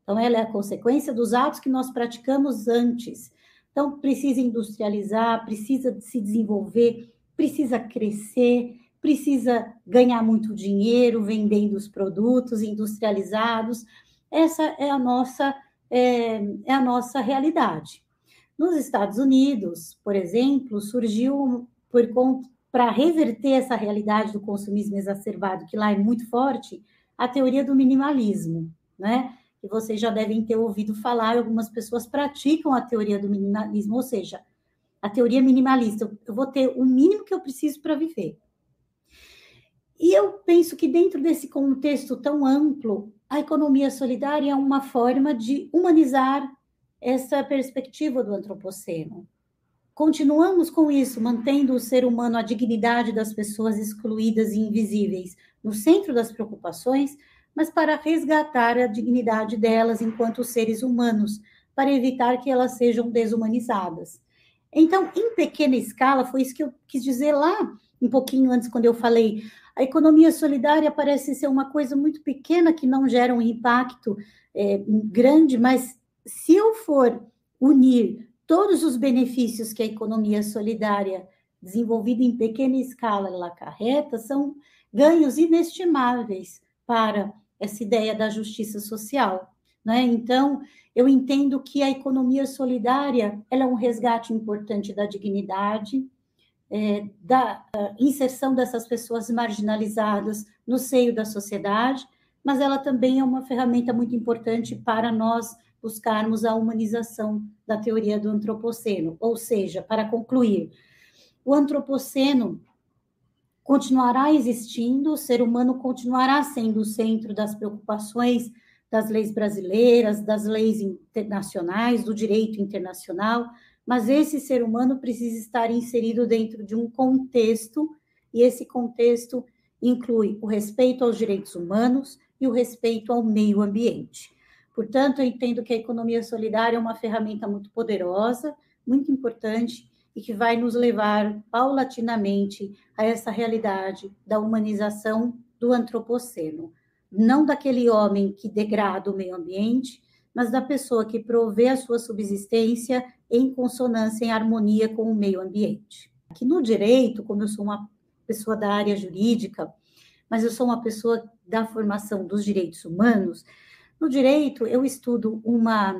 [0.03, 3.31] Então, ela é a consequência dos atos que nós praticamos antes.
[3.71, 12.61] Então, precisa industrializar, precisa se desenvolver, precisa crescer, precisa ganhar muito dinheiro vendendo os produtos
[12.61, 13.85] industrializados.
[14.29, 15.55] Essa é a nossa,
[15.89, 18.03] é, é a nossa realidade.
[18.61, 22.07] Nos Estados Unidos, por exemplo, surgiu por
[22.71, 26.79] para reverter essa realidade do consumismo exacerbado, que lá é muito forte,
[27.17, 29.35] a teoria do minimalismo, né?
[29.59, 34.03] Que vocês já devem ter ouvido falar, algumas pessoas praticam a teoria do minimalismo, ou
[34.03, 34.41] seja,
[35.01, 36.15] a teoria minimalista.
[36.23, 38.37] Eu vou ter o mínimo que eu preciso para viver.
[39.99, 45.33] E eu penso que dentro desse contexto tão amplo, a economia solidária é uma forma
[45.33, 46.47] de humanizar
[47.01, 49.27] essa perspectiva do antropoceno.
[49.93, 55.73] Continuamos com isso, mantendo o ser humano, a dignidade das pessoas excluídas e invisíveis no
[55.73, 57.17] centro das preocupações,
[57.55, 61.41] mas para resgatar a dignidade delas enquanto seres humanos,
[61.75, 64.21] para evitar que elas sejam desumanizadas.
[64.73, 68.85] Então, em pequena escala, foi isso que eu quis dizer lá um pouquinho antes, quando
[68.85, 69.43] eu falei,
[69.75, 74.17] a economia solidária parece ser uma coisa muito pequena que não gera um impacto
[74.55, 77.23] é, grande, mas se eu for
[77.59, 81.27] unir todos os benefícios que a economia solidária
[81.61, 84.55] desenvolvida em pequena escala ela acarreta, são
[84.91, 89.53] ganhos inestimáveis para essa ideia da justiça social.
[89.85, 90.01] Né?
[90.01, 90.61] Então,
[90.95, 96.05] eu entendo que a economia solidária ela é um resgate importante da dignidade,
[96.69, 97.65] é, da
[97.99, 102.07] inserção dessas pessoas marginalizadas no seio da sociedade,
[102.43, 108.19] mas ela também é uma ferramenta muito importante para nós buscarmos a humanização da teoria
[108.19, 109.17] do antropoceno.
[109.19, 110.71] Ou seja, para concluir,
[111.43, 112.61] o antropoceno
[113.63, 118.51] continuará existindo, o ser humano continuará sendo o centro das preocupações
[118.91, 123.47] das leis brasileiras, das leis internacionais, do direito internacional,
[123.87, 127.89] mas esse ser humano precisa estar inserido dentro de um contexto,
[128.33, 129.45] e esse contexto
[129.81, 134.35] inclui o respeito aos direitos humanos e o respeito ao meio ambiente.
[134.73, 138.55] Portanto, eu entendo que a economia solidária é uma ferramenta muito poderosa,
[138.85, 146.73] muito importante e que vai nos levar paulatinamente a essa realidade da humanização do antropoceno,
[147.11, 150.01] não daquele homem que degrada o meio ambiente,
[150.33, 155.41] mas da pessoa que provê a sua subsistência em consonância, em harmonia com o meio
[155.41, 156.11] ambiente.
[156.29, 157.89] Aqui no direito, como eu sou uma
[158.25, 159.71] pessoa da área jurídica,
[160.29, 163.43] mas eu sou uma pessoa da formação dos direitos humanos,
[164.01, 165.95] no direito, eu estudo uma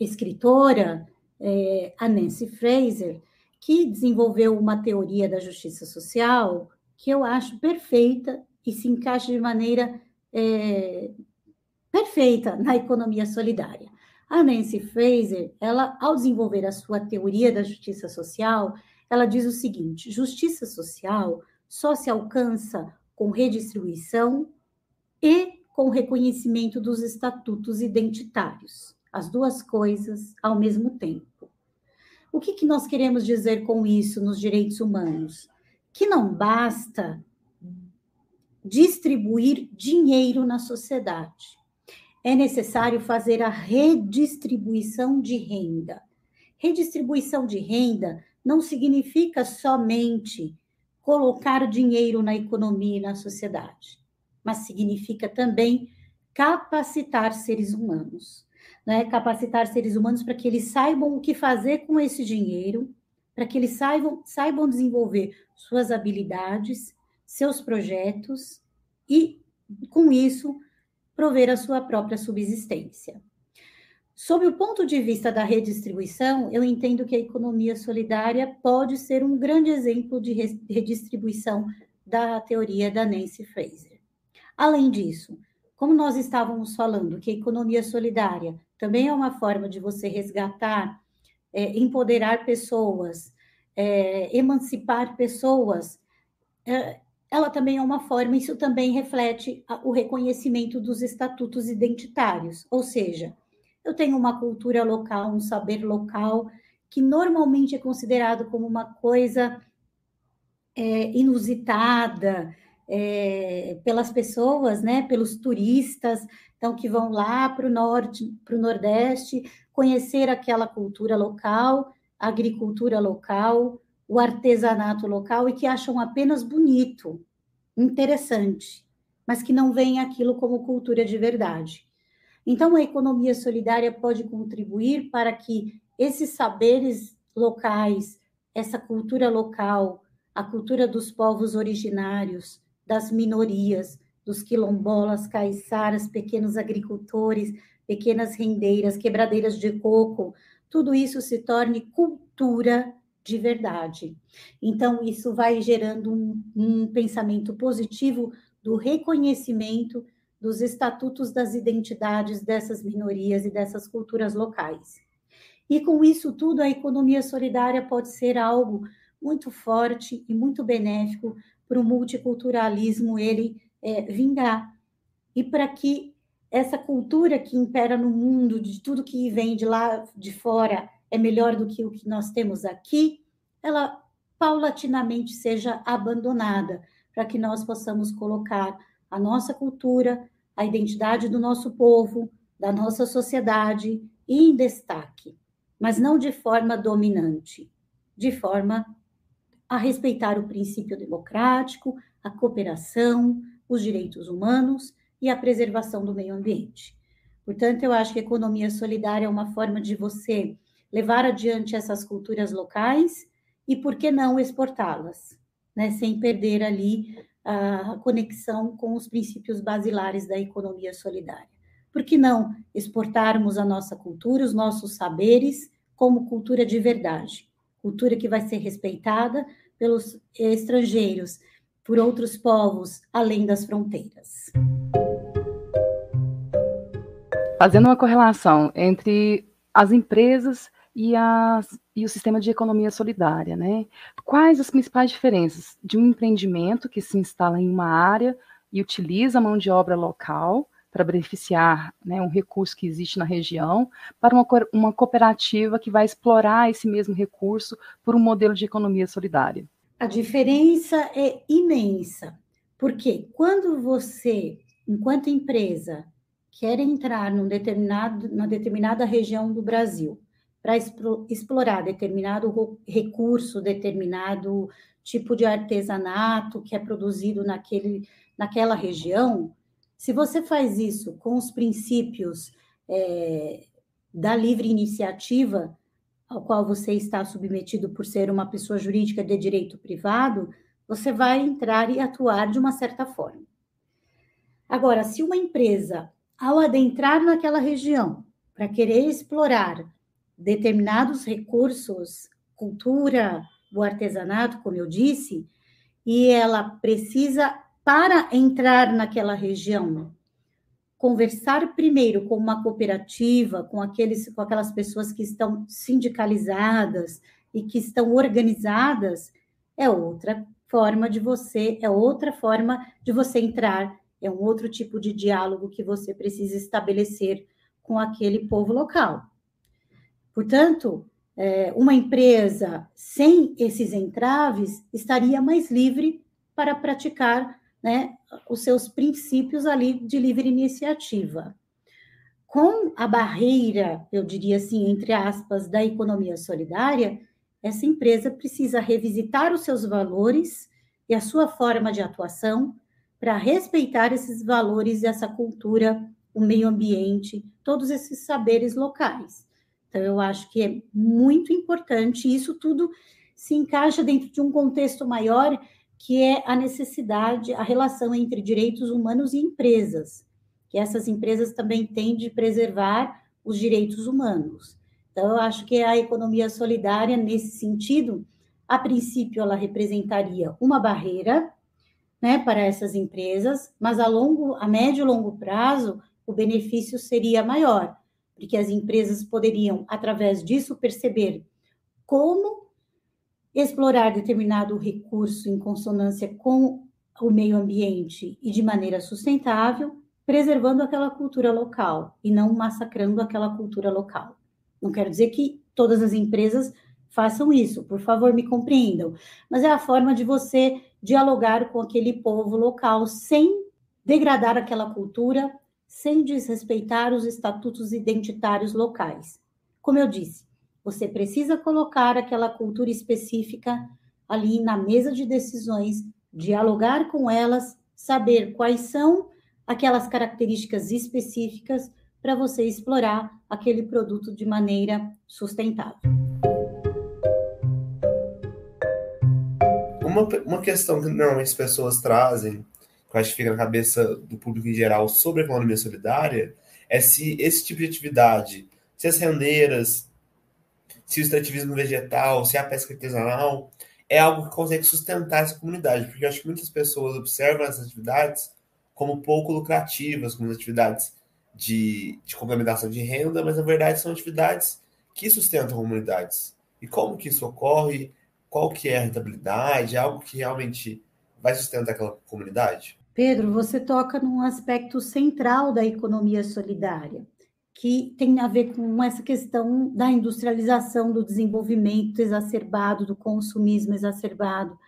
[0.00, 1.06] escritora,
[1.38, 3.20] é, a Nancy Fraser,
[3.60, 9.38] que desenvolveu uma teoria da justiça social que eu acho perfeita e se encaixa de
[9.38, 10.00] maneira
[10.32, 11.10] é,
[11.90, 13.90] perfeita na economia solidária.
[14.30, 18.74] A Nancy Fraser, ela, ao desenvolver a sua teoria da justiça social,
[19.10, 24.48] ela diz o seguinte: justiça social só se alcança com redistribuição
[25.22, 31.50] e com o reconhecimento dos estatutos identitários, as duas coisas ao mesmo tempo.
[32.32, 35.48] O que, que nós queremos dizer com isso nos direitos humanos?
[35.92, 37.22] Que não basta
[38.64, 41.58] distribuir dinheiro na sociedade.
[42.24, 46.02] É necessário fazer a redistribuição de renda.
[46.56, 50.56] Redistribuição de renda não significa somente
[51.02, 54.01] colocar dinheiro na economia e na sociedade
[54.44, 55.90] mas significa também
[56.34, 58.46] capacitar seres humanos,
[58.86, 59.04] né?
[59.04, 62.94] Capacitar seres humanos para que eles saibam o que fazer com esse dinheiro,
[63.34, 66.94] para que eles saibam, saibam desenvolver suas habilidades,
[67.26, 68.60] seus projetos
[69.08, 69.40] e,
[69.88, 70.60] com isso,
[71.14, 73.20] prover a sua própria subsistência.
[74.14, 79.24] Sob o ponto de vista da redistribuição, eu entendo que a economia solidária pode ser
[79.24, 80.32] um grande exemplo de
[80.68, 81.66] redistribuição
[82.06, 83.91] da teoria da Nancy Fraser.
[84.62, 85.36] Além disso,
[85.76, 91.00] como nós estávamos falando que a economia solidária também é uma forma de você resgatar,
[91.52, 93.34] é, empoderar pessoas,
[93.74, 95.98] é, emancipar pessoas,
[96.64, 102.84] é, ela também é uma forma, isso também reflete o reconhecimento dos estatutos identitários, ou
[102.84, 103.36] seja,
[103.84, 106.48] eu tenho uma cultura local, um saber local,
[106.88, 109.60] que normalmente é considerado como uma coisa
[110.76, 112.54] é, inusitada
[112.88, 116.20] é, pelas pessoas, né, pelos turistas,
[116.56, 123.00] então que vão lá para o norte, para o nordeste, conhecer aquela cultura local, agricultura
[123.00, 127.24] local, o artesanato local e que acham apenas bonito,
[127.76, 128.86] interessante,
[129.26, 131.86] mas que não veem aquilo como cultura de verdade.
[132.46, 138.20] Então, a economia solidária pode contribuir para que esses saberes locais,
[138.54, 140.02] essa cultura local,
[140.34, 142.61] a cultura dos povos originários,
[142.92, 147.50] das minorias, dos quilombolas, caiçaras, pequenos agricultores,
[147.86, 150.34] pequenas rendeiras, quebradeiras de coco,
[150.68, 154.14] tudo isso se torne cultura de verdade.
[154.60, 158.30] Então, isso vai gerando um, um pensamento positivo
[158.62, 160.04] do reconhecimento
[160.38, 165.00] dos estatutos das identidades dessas minorias e dessas culturas locais.
[165.70, 168.86] E com isso tudo, a economia solidária pode ser algo
[169.18, 171.34] muito forte e muito benéfico
[171.72, 174.76] para o multiculturalismo ele é, vingar.
[175.34, 176.14] E para que
[176.50, 181.16] essa cultura que impera no mundo de tudo que vem de lá de fora é
[181.16, 183.24] melhor do que o que nós temos aqui,
[183.62, 183.98] ela
[184.38, 186.82] paulatinamente seja abandonada,
[187.14, 188.78] para que nós possamos colocar
[189.10, 195.38] a nossa cultura, a identidade do nosso povo, da nossa sociedade em destaque,
[195.80, 197.72] mas não de forma dominante,
[198.14, 198.84] de forma
[199.72, 206.34] a respeitar o princípio democrático, a cooperação, os direitos humanos e a preservação do meio
[206.34, 206.94] ambiente.
[207.42, 210.58] Portanto, eu acho que economia solidária é uma forma de você
[210.92, 213.26] levar adiante essas culturas locais
[213.66, 215.38] e, por que não, exportá-las,
[215.74, 221.48] né, sem perder ali a conexão com os princípios basilares da economia solidária.
[221.90, 227.50] Por que não exportarmos a nossa cultura, os nossos saberes, como cultura de verdade?
[227.80, 229.46] Cultura que vai ser respeitada
[229.82, 231.40] pelos estrangeiros,
[231.82, 234.52] por outros povos além das fronteiras.
[237.58, 243.56] Fazendo uma correlação entre as empresas e, as, e o sistema de economia solidária.
[243.56, 243.86] Né?
[244.24, 248.38] Quais as principais diferenças de um empreendimento que se instala em uma área
[248.72, 253.24] e utiliza a mão de obra local para beneficiar né, um recurso que existe na
[253.24, 253.90] região,
[254.20, 259.06] para uma, uma cooperativa que vai explorar esse mesmo recurso por um modelo de economia
[259.06, 259.64] solidária?
[259.98, 262.38] A diferença é imensa,
[262.76, 266.04] porque quando você, enquanto empresa,
[266.50, 270.20] quer entrar num determinado, numa determinada região do Brasil,
[270.62, 274.68] para explorar determinado recurso, determinado
[275.02, 278.06] tipo de artesanato que é produzido naquele,
[278.38, 279.52] naquela região,
[280.02, 282.52] se você faz isso com os princípios
[282.88, 283.68] é,
[284.12, 285.78] da livre iniciativa,
[286.28, 290.52] ao qual você está submetido por ser uma pessoa jurídica de direito privado,
[290.88, 293.44] você vai entrar e atuar de uma certa forma.
[294.68, 298.26] Agora, se uma empresa, ao adentrar naquela região,
[298.56, 299.88] para querer explorar
[300.36, 303.40] determinados recursos, cultura,
[303.72, 305.48] o artesanato, como eu disse,
[306.04, 310.14] e ela precisa, para entrar naquela região,
[310.96, 317.20] conversar primeiro com uma cooperativa, com, aqueles, com aquelas pessoas que estão sindicalizadas
[317.52, 319.32] e que estão organizadas,
[319.76, 325.00] é outra forma de você, é outra forma de você entrar, é um outro tipo
[325.00, 327.46] de diálogo que você precisa estabelecer
[327.82, 329.24] com aquele povo local.
[330.32, 331.04] Portanto,
[331.36, 336.24] é, uma empresa sem esses entraves estaria mais livre
[336.54, 338.16] para praticar né,
[338.48, 341.54] os seus princípios ali de livre iniciativa.
[342.46, 347.18] Com a barreira, eu diria assim, entre aspas, da economia solidária,
[347.62, 350.68] essa empresa precisa revisitar os seus valores
[351.08, 352.74] e a sua forma de atuação
[353.18, 356.04] para respeitar esses valores essa cultura,
[356.34, 359.46] o meio ambiente, todos esses saberes locais.
[359.88, 362.90] Então, eu acho que é muito importante, isso tudo
[363.36, 365.58] se encaixa dentro de um contexto maior
[366.04, 370.26] que é a necessidade, a relação entre direitos humanos e empresas,
[370.68, 374.76] que essas empresas também têm de preservar os direitos humanos.
[375.12, 378.26] Então, eu acho que a economia solidária, nesse sentido,
[378.66, 381.52] a princípio, ela representaria uma barreira
[382.20, 387.44] né, para essas empresas, mas a longo, a médio e longo prazo, o benefício seria
[387.44, 387.96] maior,
[388.34, 391.46] porque as empresas poderiam, através disso, perceber
[392.04, 392.66] como
[393.54, 396.86] explorar determinado recurso em consonância com
[397.20, 403.56] o meio ambiente e de maneira sustentável, preservando aquela cultura local e não massacrando aquela
[403.56, 404.36] cultura local.
[404.80, 406.72] Não quero dizer que todas as empresas
[407.08, 409.14] façam isso, por favor, me compreendam,
[409.50, 413.66] mas é a forma de você dialogar com aquele povo local sem
[414.04, 415.52] degradar aquela cultura,
[415.86, 419.38] sem desrespeitar os estatutos identitários locais.
[419.82, 420.44] Como eu disse,
[420.84, 423.88] você precisa colocar aquela cultura específica
[424.28, 429.28] ali na mesa de decisões, dialogar com elas, saber quais são
[429.66, 435.98] aquelas características específicas para você explorar aquele produto de maneira sustentável.
[440.04, 442.66] Uma, uma questão que normalmente as pessoas trazem,
[443.10, 446.54] que eu acho que fica na cabeça do público em geral sobre a economia solidária,
[446.88, 450.11] é se esse tipo de atividade, se as rendeiras,
[451.12, 453.70] se o extrativismo vegetal, se a pesca artesanal,
[454.08, 457.86] é algo que consegue sustentar essa comunidade, porque eu acho que muitas pessoas observam essas
[457.86, 458.50] atividades
[458.94, 461.12] como pouco lucrativas, como atividades
[461.54, 464.80] de, de complementação de renda, mas na verdade são atividades
[465.14, 466.56] que sustentam comunidades.
[466.80, 468.10] E como que isso ocorre?
[468.48, 469.96] Qual que é a rentabilidade?
[469.96, 471.02] É algo que realmente
[471.42, 472.98] vai sustentar aquela comunidade?
[473.12, 477.26] Pedro, você toca num aspecto central da economia solidária,
[477.74, 484.78] que tem a ver com essa questão da industrialização, do desenvolvimento exacerbado, do consumismo exacerbado.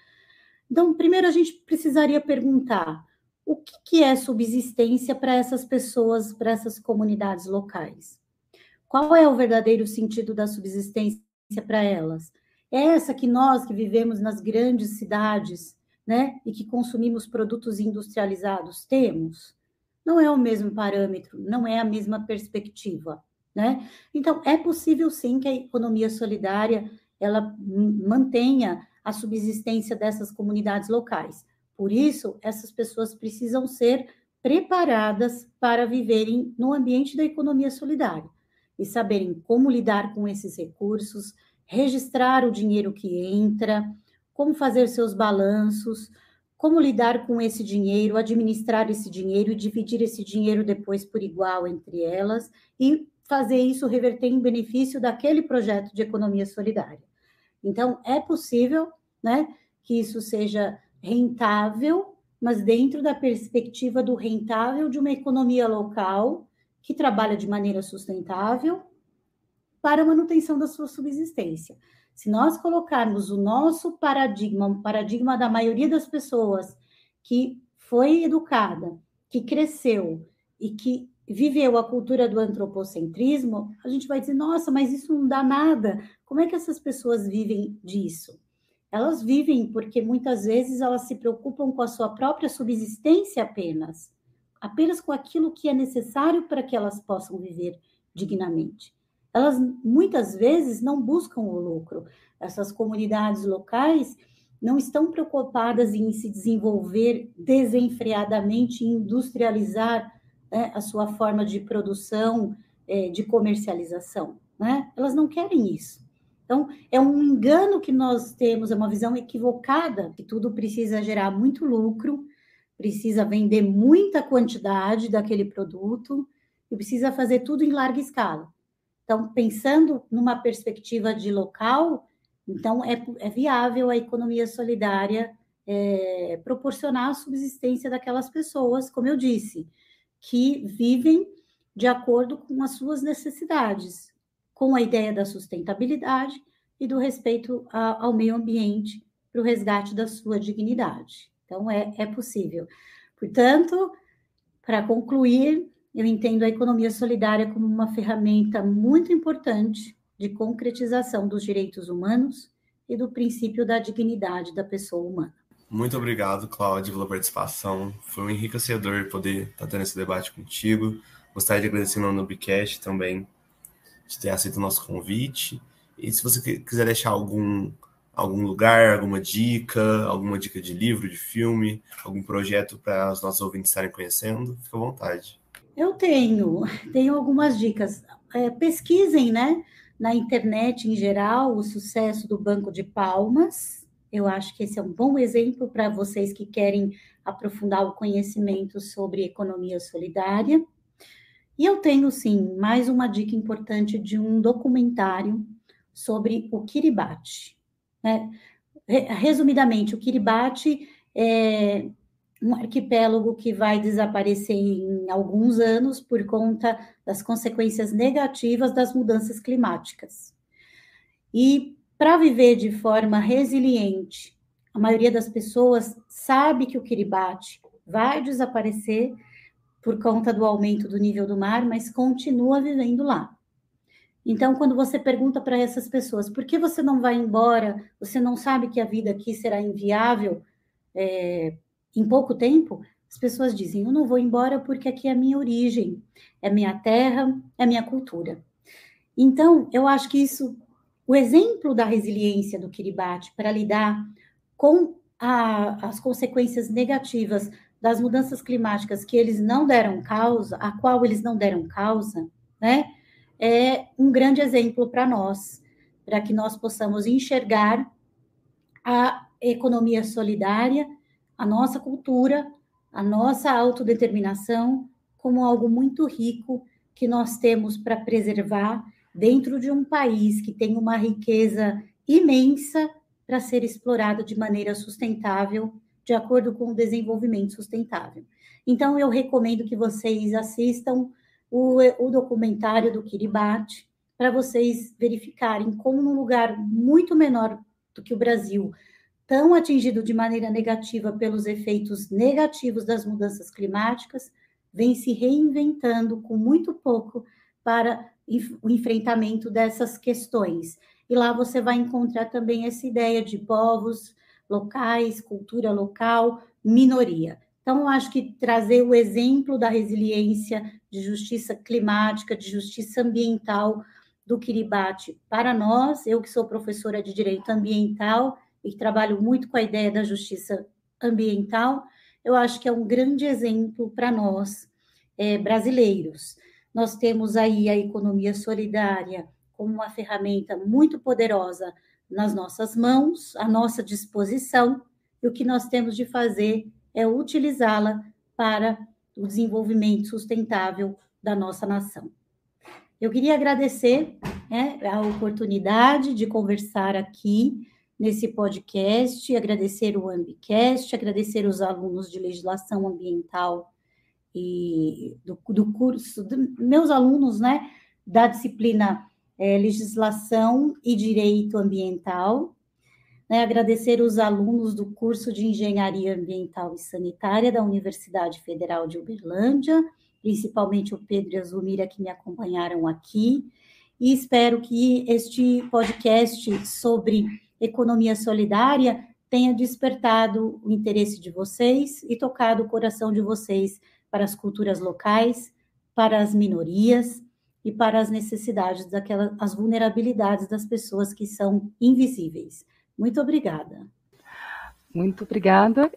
[0.71, 3.05] Então, primeiro a gente precisaria perguntar
[3.45, 8.19] o que, que é subsistência para essas pessoas, para essas comunidades locais?
[8.89, 11.21] Qual é o verdadeiro sentido da subsistência
[11.67, 12.33] para elas?
[12.71, 15.77] É essa que nós que vivemos nas grandes cidades,
[16.07, 19.55] né, e que consumimos produtos industrializados temos?
[20.05, 23.23] Não é o mesmo parâmetro, não é a mesma perspectiva,
[23.55, 23.89] né?
[24.13, 31.45] Então, é possível sim que a economia solidária ela mantenha a subsistência dessas comunidades locais.
[31.77, 34.07] Por isso, essas pessoas precisam ser
[34.43, 38.29] preparadas para viverem no ambiente da economia solidária
[38.79, 41.33] e saberem como lidar com esses recursos,
[41.65, 43.85] registrar o dinheiro que entra,
[44.35, 46.11] como fazer seus balanços,
[46.65, 51.67] como lidar com esse dinheiro, administrar esse dinheiro e dividir esse dinheiro depois por igual
[51.67, 52.51] entre elas
[52.81, 57.05] e fazer isso reverter em benefício daquele projeto de economia solidária.
[57.63, 58.91] Então, é possível
[59.23, 59.47] né,
[59.83, 66.49] que isso seja rentável, mas dentro da perspectiva do rentável de uma economia local
[66.81, 68.81] que trabalha de maneira sustentável
[69.83, 71.77] para a manutenção da sua subsistência.
[72.15, 76.77] Se nós colocarmos o nosso paradigma, o paradigma da maioria das pessoas
[77.23, 78.97] que foi educada,
[79.29, 80.27] que cresceu
[80.61, 85.27] e que viveu a cultura do antropocentrismo, a gente vai dizer: nossa, mas isso não
[85.27, 86.03] dá nada.
[86.25, 88.41] Como é que essas pessoas vivem disso?
[88.93, 94.09] Elas vivem porque muitas vezes elas se preocupam com a sua própria subsistência apenas,
[94.61, 97.77] apenas com aquilo que é necessário para que elas possam viver
[98.15, 98.94] dignamente
[99.35, 102.05] elas muitas vezes não buscam o lucro.
[102.39, 104.17] Essas comunidades locais
[104.63, 110.11] não estão preocupadas em se desenvolver desenfreadamente, industrializar
[110.51, 112.57] né, a sua forma de produção,
[112.87, 114.39] é, de comercialização.
[114.59, 114.91] Né?
[114.97, 116.05] Elas não querem isso.
[116.45, 121.31] Então, é um engano que nós temos, é uma visão equivocada, que tudo precisa gerar
[121.31, 122.25] muito lucro,
[122.77, 126.29] precisa vender muita quantidade daquele produto
[126.71, 128.54] e precisa fazer tudo em larga escala.
[129.05, 132.11] Então, pensando numa perspectiva de local,
[132.49, 135.37] então é, é viável a economia solidária
[135.67, 139.69] é, proporcionar a subsistência daquelas pessoas, como eu disse,
[140.21, 141.27] que vivem
[141.77, 144.13] de acordo com as suas necessidades,
[144.53, 146.35] com a ideia da sustentabilidade
[146.79, 151.31] e do respeito a, ao meio ambiente para o resgate da sua dignidade.
[151.45, 152.67] Então, é, é possível.
[153.19, 153.93] Portanto,
[154.65, 161.45] para concluir, eu entendo a economia solidária como uma ferramenta muito importante de concretização dos
[161.45, 162.51] direitos humanos
[162.89, 165.35] e do princípio da dignidade da pessoa humana.
[165.71, 167.93] Muito obrigado, Cláudia, pela participação.
[168.03, 171.01] Foi um enriquecedor poder estar tendo esse debate contigo.
[171.33, 173.27] Gostaria de agradecer no Nubcast também
[174.07, 175.61] de ter aceito o nosso convite.
[175.97, 177.73] E se você quiser deixar algum
[178.15, 183.41] algum lugar, alguma dica, alguma dica de livro, de filme, algum projeto para os nossos
[183.41, 184.57] ouvintes estarem conhecendo?
[184.63, 185.41] Fique à vontade.
[185.77, 186.63] Eu tenho,
[186.93, 188.05] tenho algumas dicas.
[188.33, 189.65] É, pesquisem, né,
[189.99, 193.87] na internet em geral, o sucesso do Banco de Palmas.
[194.13, 196.93] Eu acho que esse é um bom exemplo para vocês que querem
[197.25, 200.65] aprofundar o conhecimento sobre economia solidária.
[201.59, 205.45] E eu tenho, sim, mais uma dica importante de um documentário
[205.93, 207.57] sobre o Kiribati.
[208.03, 208.31] Né?
[208.87, 211.89] Resumidamente, o Kiribati é
[212.45, 219.41] um arquipélago que vai desaparecer em alguns anos por conta das consequências negativas das mudanças
[219.41, 220.35] climáticas.
[221.33, 224.39] E para viver de forma resiliente,
[224.75, 229.15] a maioria das pessoas sabe que o Kiribati vai desaparecer
[229.81, 233.35] por conta do aumento do nível do mar, mas continua vivendo lá.
[234.25, 238.37] Então, quando você pergunta para essas pessoas por que você não vai embora, você não
[238.37, 240.43] sabe que a vida aqui será inviável
[240.95, 241.57] é,
[241.95, 245.39] em pouco tempo, as pessoas dizem: Eu não vou embora porque aqui é a minha
[245.39, 246.03] origem,
[246.41, 248.43] é minha terra, é minha cultura.
[249.17, 250.57] Então, eu acho que isso,
[251.07, 254.05] o exemplo da resiliência do Kiribati para lidar
[254.57, 261.05] com a, as consequências negativas das mudanças climáticas que eles não deram causa, a qual
[261.05, 262.27] eles não deram causa,
[262.61, 262.87] né?
[263.39, 265.63] é um grande exemplo para nós,
[266.05, 267.91] para que nós possamos enxergar
[268.85, 270.87] a economia solidária,
[271.37, 272.47] a nossa cultura,
[272.93, 276.65] a nossa autodeterminação como algo muito rico
[276.95, 282.91] que nós temos para preservar dentro de um país que tem uma riqueza imensa
[283.27, 285.73] para ser explorada de maneira sustentável,
[286.05, 288.25] de acordo com o desenvolvimento sustentável.
[288.67, 291.11] Então, eu recomendo que vocês assistam
[291.51, 297.59] o, o documentário do Kiribati, para vocês verificarem como num lugar muito menor
[297.95, 298.73] do que o Brasil,
[299.27, 304.31] tão atingido de maneira negativa pelos efeitos negativos das mudanças climáticas,
[304.73, 307.25] vem se reinventando com muito pouco
[307.63, 308.11] para
[308.63, 310.79] o enfrentamento dessas questões.
[311.09, 314.15] E lá você vai encontrar também essa ideia de povos
[314.49, 317.39] locais, cultura local, minoria.
[317.63, 323.83] Então, eu acho que trazer o exemplo da resiliência, de justiça climática, de justiça ambiental
[324.27, 329.57] do Kiribati para nós, eu que sou professora de direito ambiental e trabalho muito com
[329.57, 330.67] a ideia da justiça
[331.01, 331.85] ambiental,
[332.25, 334.69] eu acho que é um grande exemplo para nós
[335.19, 336.37] é, brasileiros.
[336.73, 341.73] Nós temos aí a economia solidária como uma ferramenta muito poderosa
[342.11, 344.83] nas nossas mãos, à nossa disposição,
[345.23, 348.05] e o que nós temos de fazer é utilizá-la
[348.37, 348.79] para
[349.17, 352.11] o desenvolvimento sustentável da nossa nação.
[353.01, 354.19] Eu queria agradecer
[354.51, 357.69] né, a oportunidade de conversar aqui
[357.99, 363.73] nesse podcast, agradecer o Ambicast, agradecer os alunos de legislação ambiental
[364.35, 367.71] e do, do curso, do, meus alunos, né,
[368.07, 369.07] da disciplina
[369.39, 372.55] é, legislação e direito ambiental,
[373.31, 378.99] né, agradecer os alunos do curso de Engenharia Ambiental e Sanitária da Universidade Federal de
[378.99, 379.83] Uberlândia,
[380.21, 383.45] principalmente o Pedro e a Zulmira que me acompanharam aqui,
[384.01, 387.27] e espero que este podcast sobre
[387.65, 394.23] economia solidária tenha despertado o interesse de vocês e tocado o coração de vocês para
[394.23, 395.53] as culturas locais,
[395.95, 397.21] para as minorias
[397.65, 402.65] e para as necessidades daquelas as vulnerabilidades das pessoas que são invisíveis.
[402.97, 403.87] Muito obrigada.
[404.95, 405.91] Muito obrigada.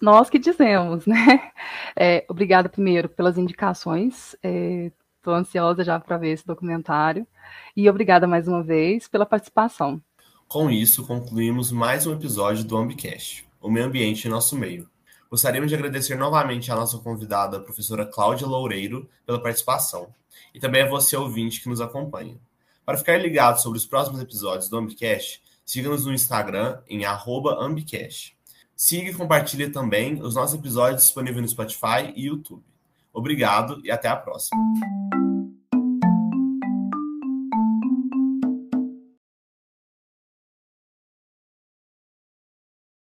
[0.00, 1.50] Nós que dizemos, né?
[1.96, 4.34] É, obrigada primeiro pelas indicações.
[4.34, 7.26] Estou é, ansiosa já para ver esse documentário.
[7.74, 10.00] E obrigada mais uma vez pela participação.
[10.48, 14.88] Com isso, concluímos mais um episódio do Ambicast, o meio ambiente em nosso meio.
[15.30, 20.08] Gostaríamos de agradecer novamente à nossa convidada, a professora Cláudia Loureiro, pela participação,
[20.54, 22.36] e também a você, ouvinte, que nos acompanha.
[22.84, 28.34] Para ficar ligado sobre os próximos episódios do Ambicast, Siga-nos no Instagram em @ambicast.
[28.74, 32.64] Siga e compartilhe também os nossos episódios disponíveis no Spotify e YouTube.
[33.12, 34.58] Obrigado e até a próxima.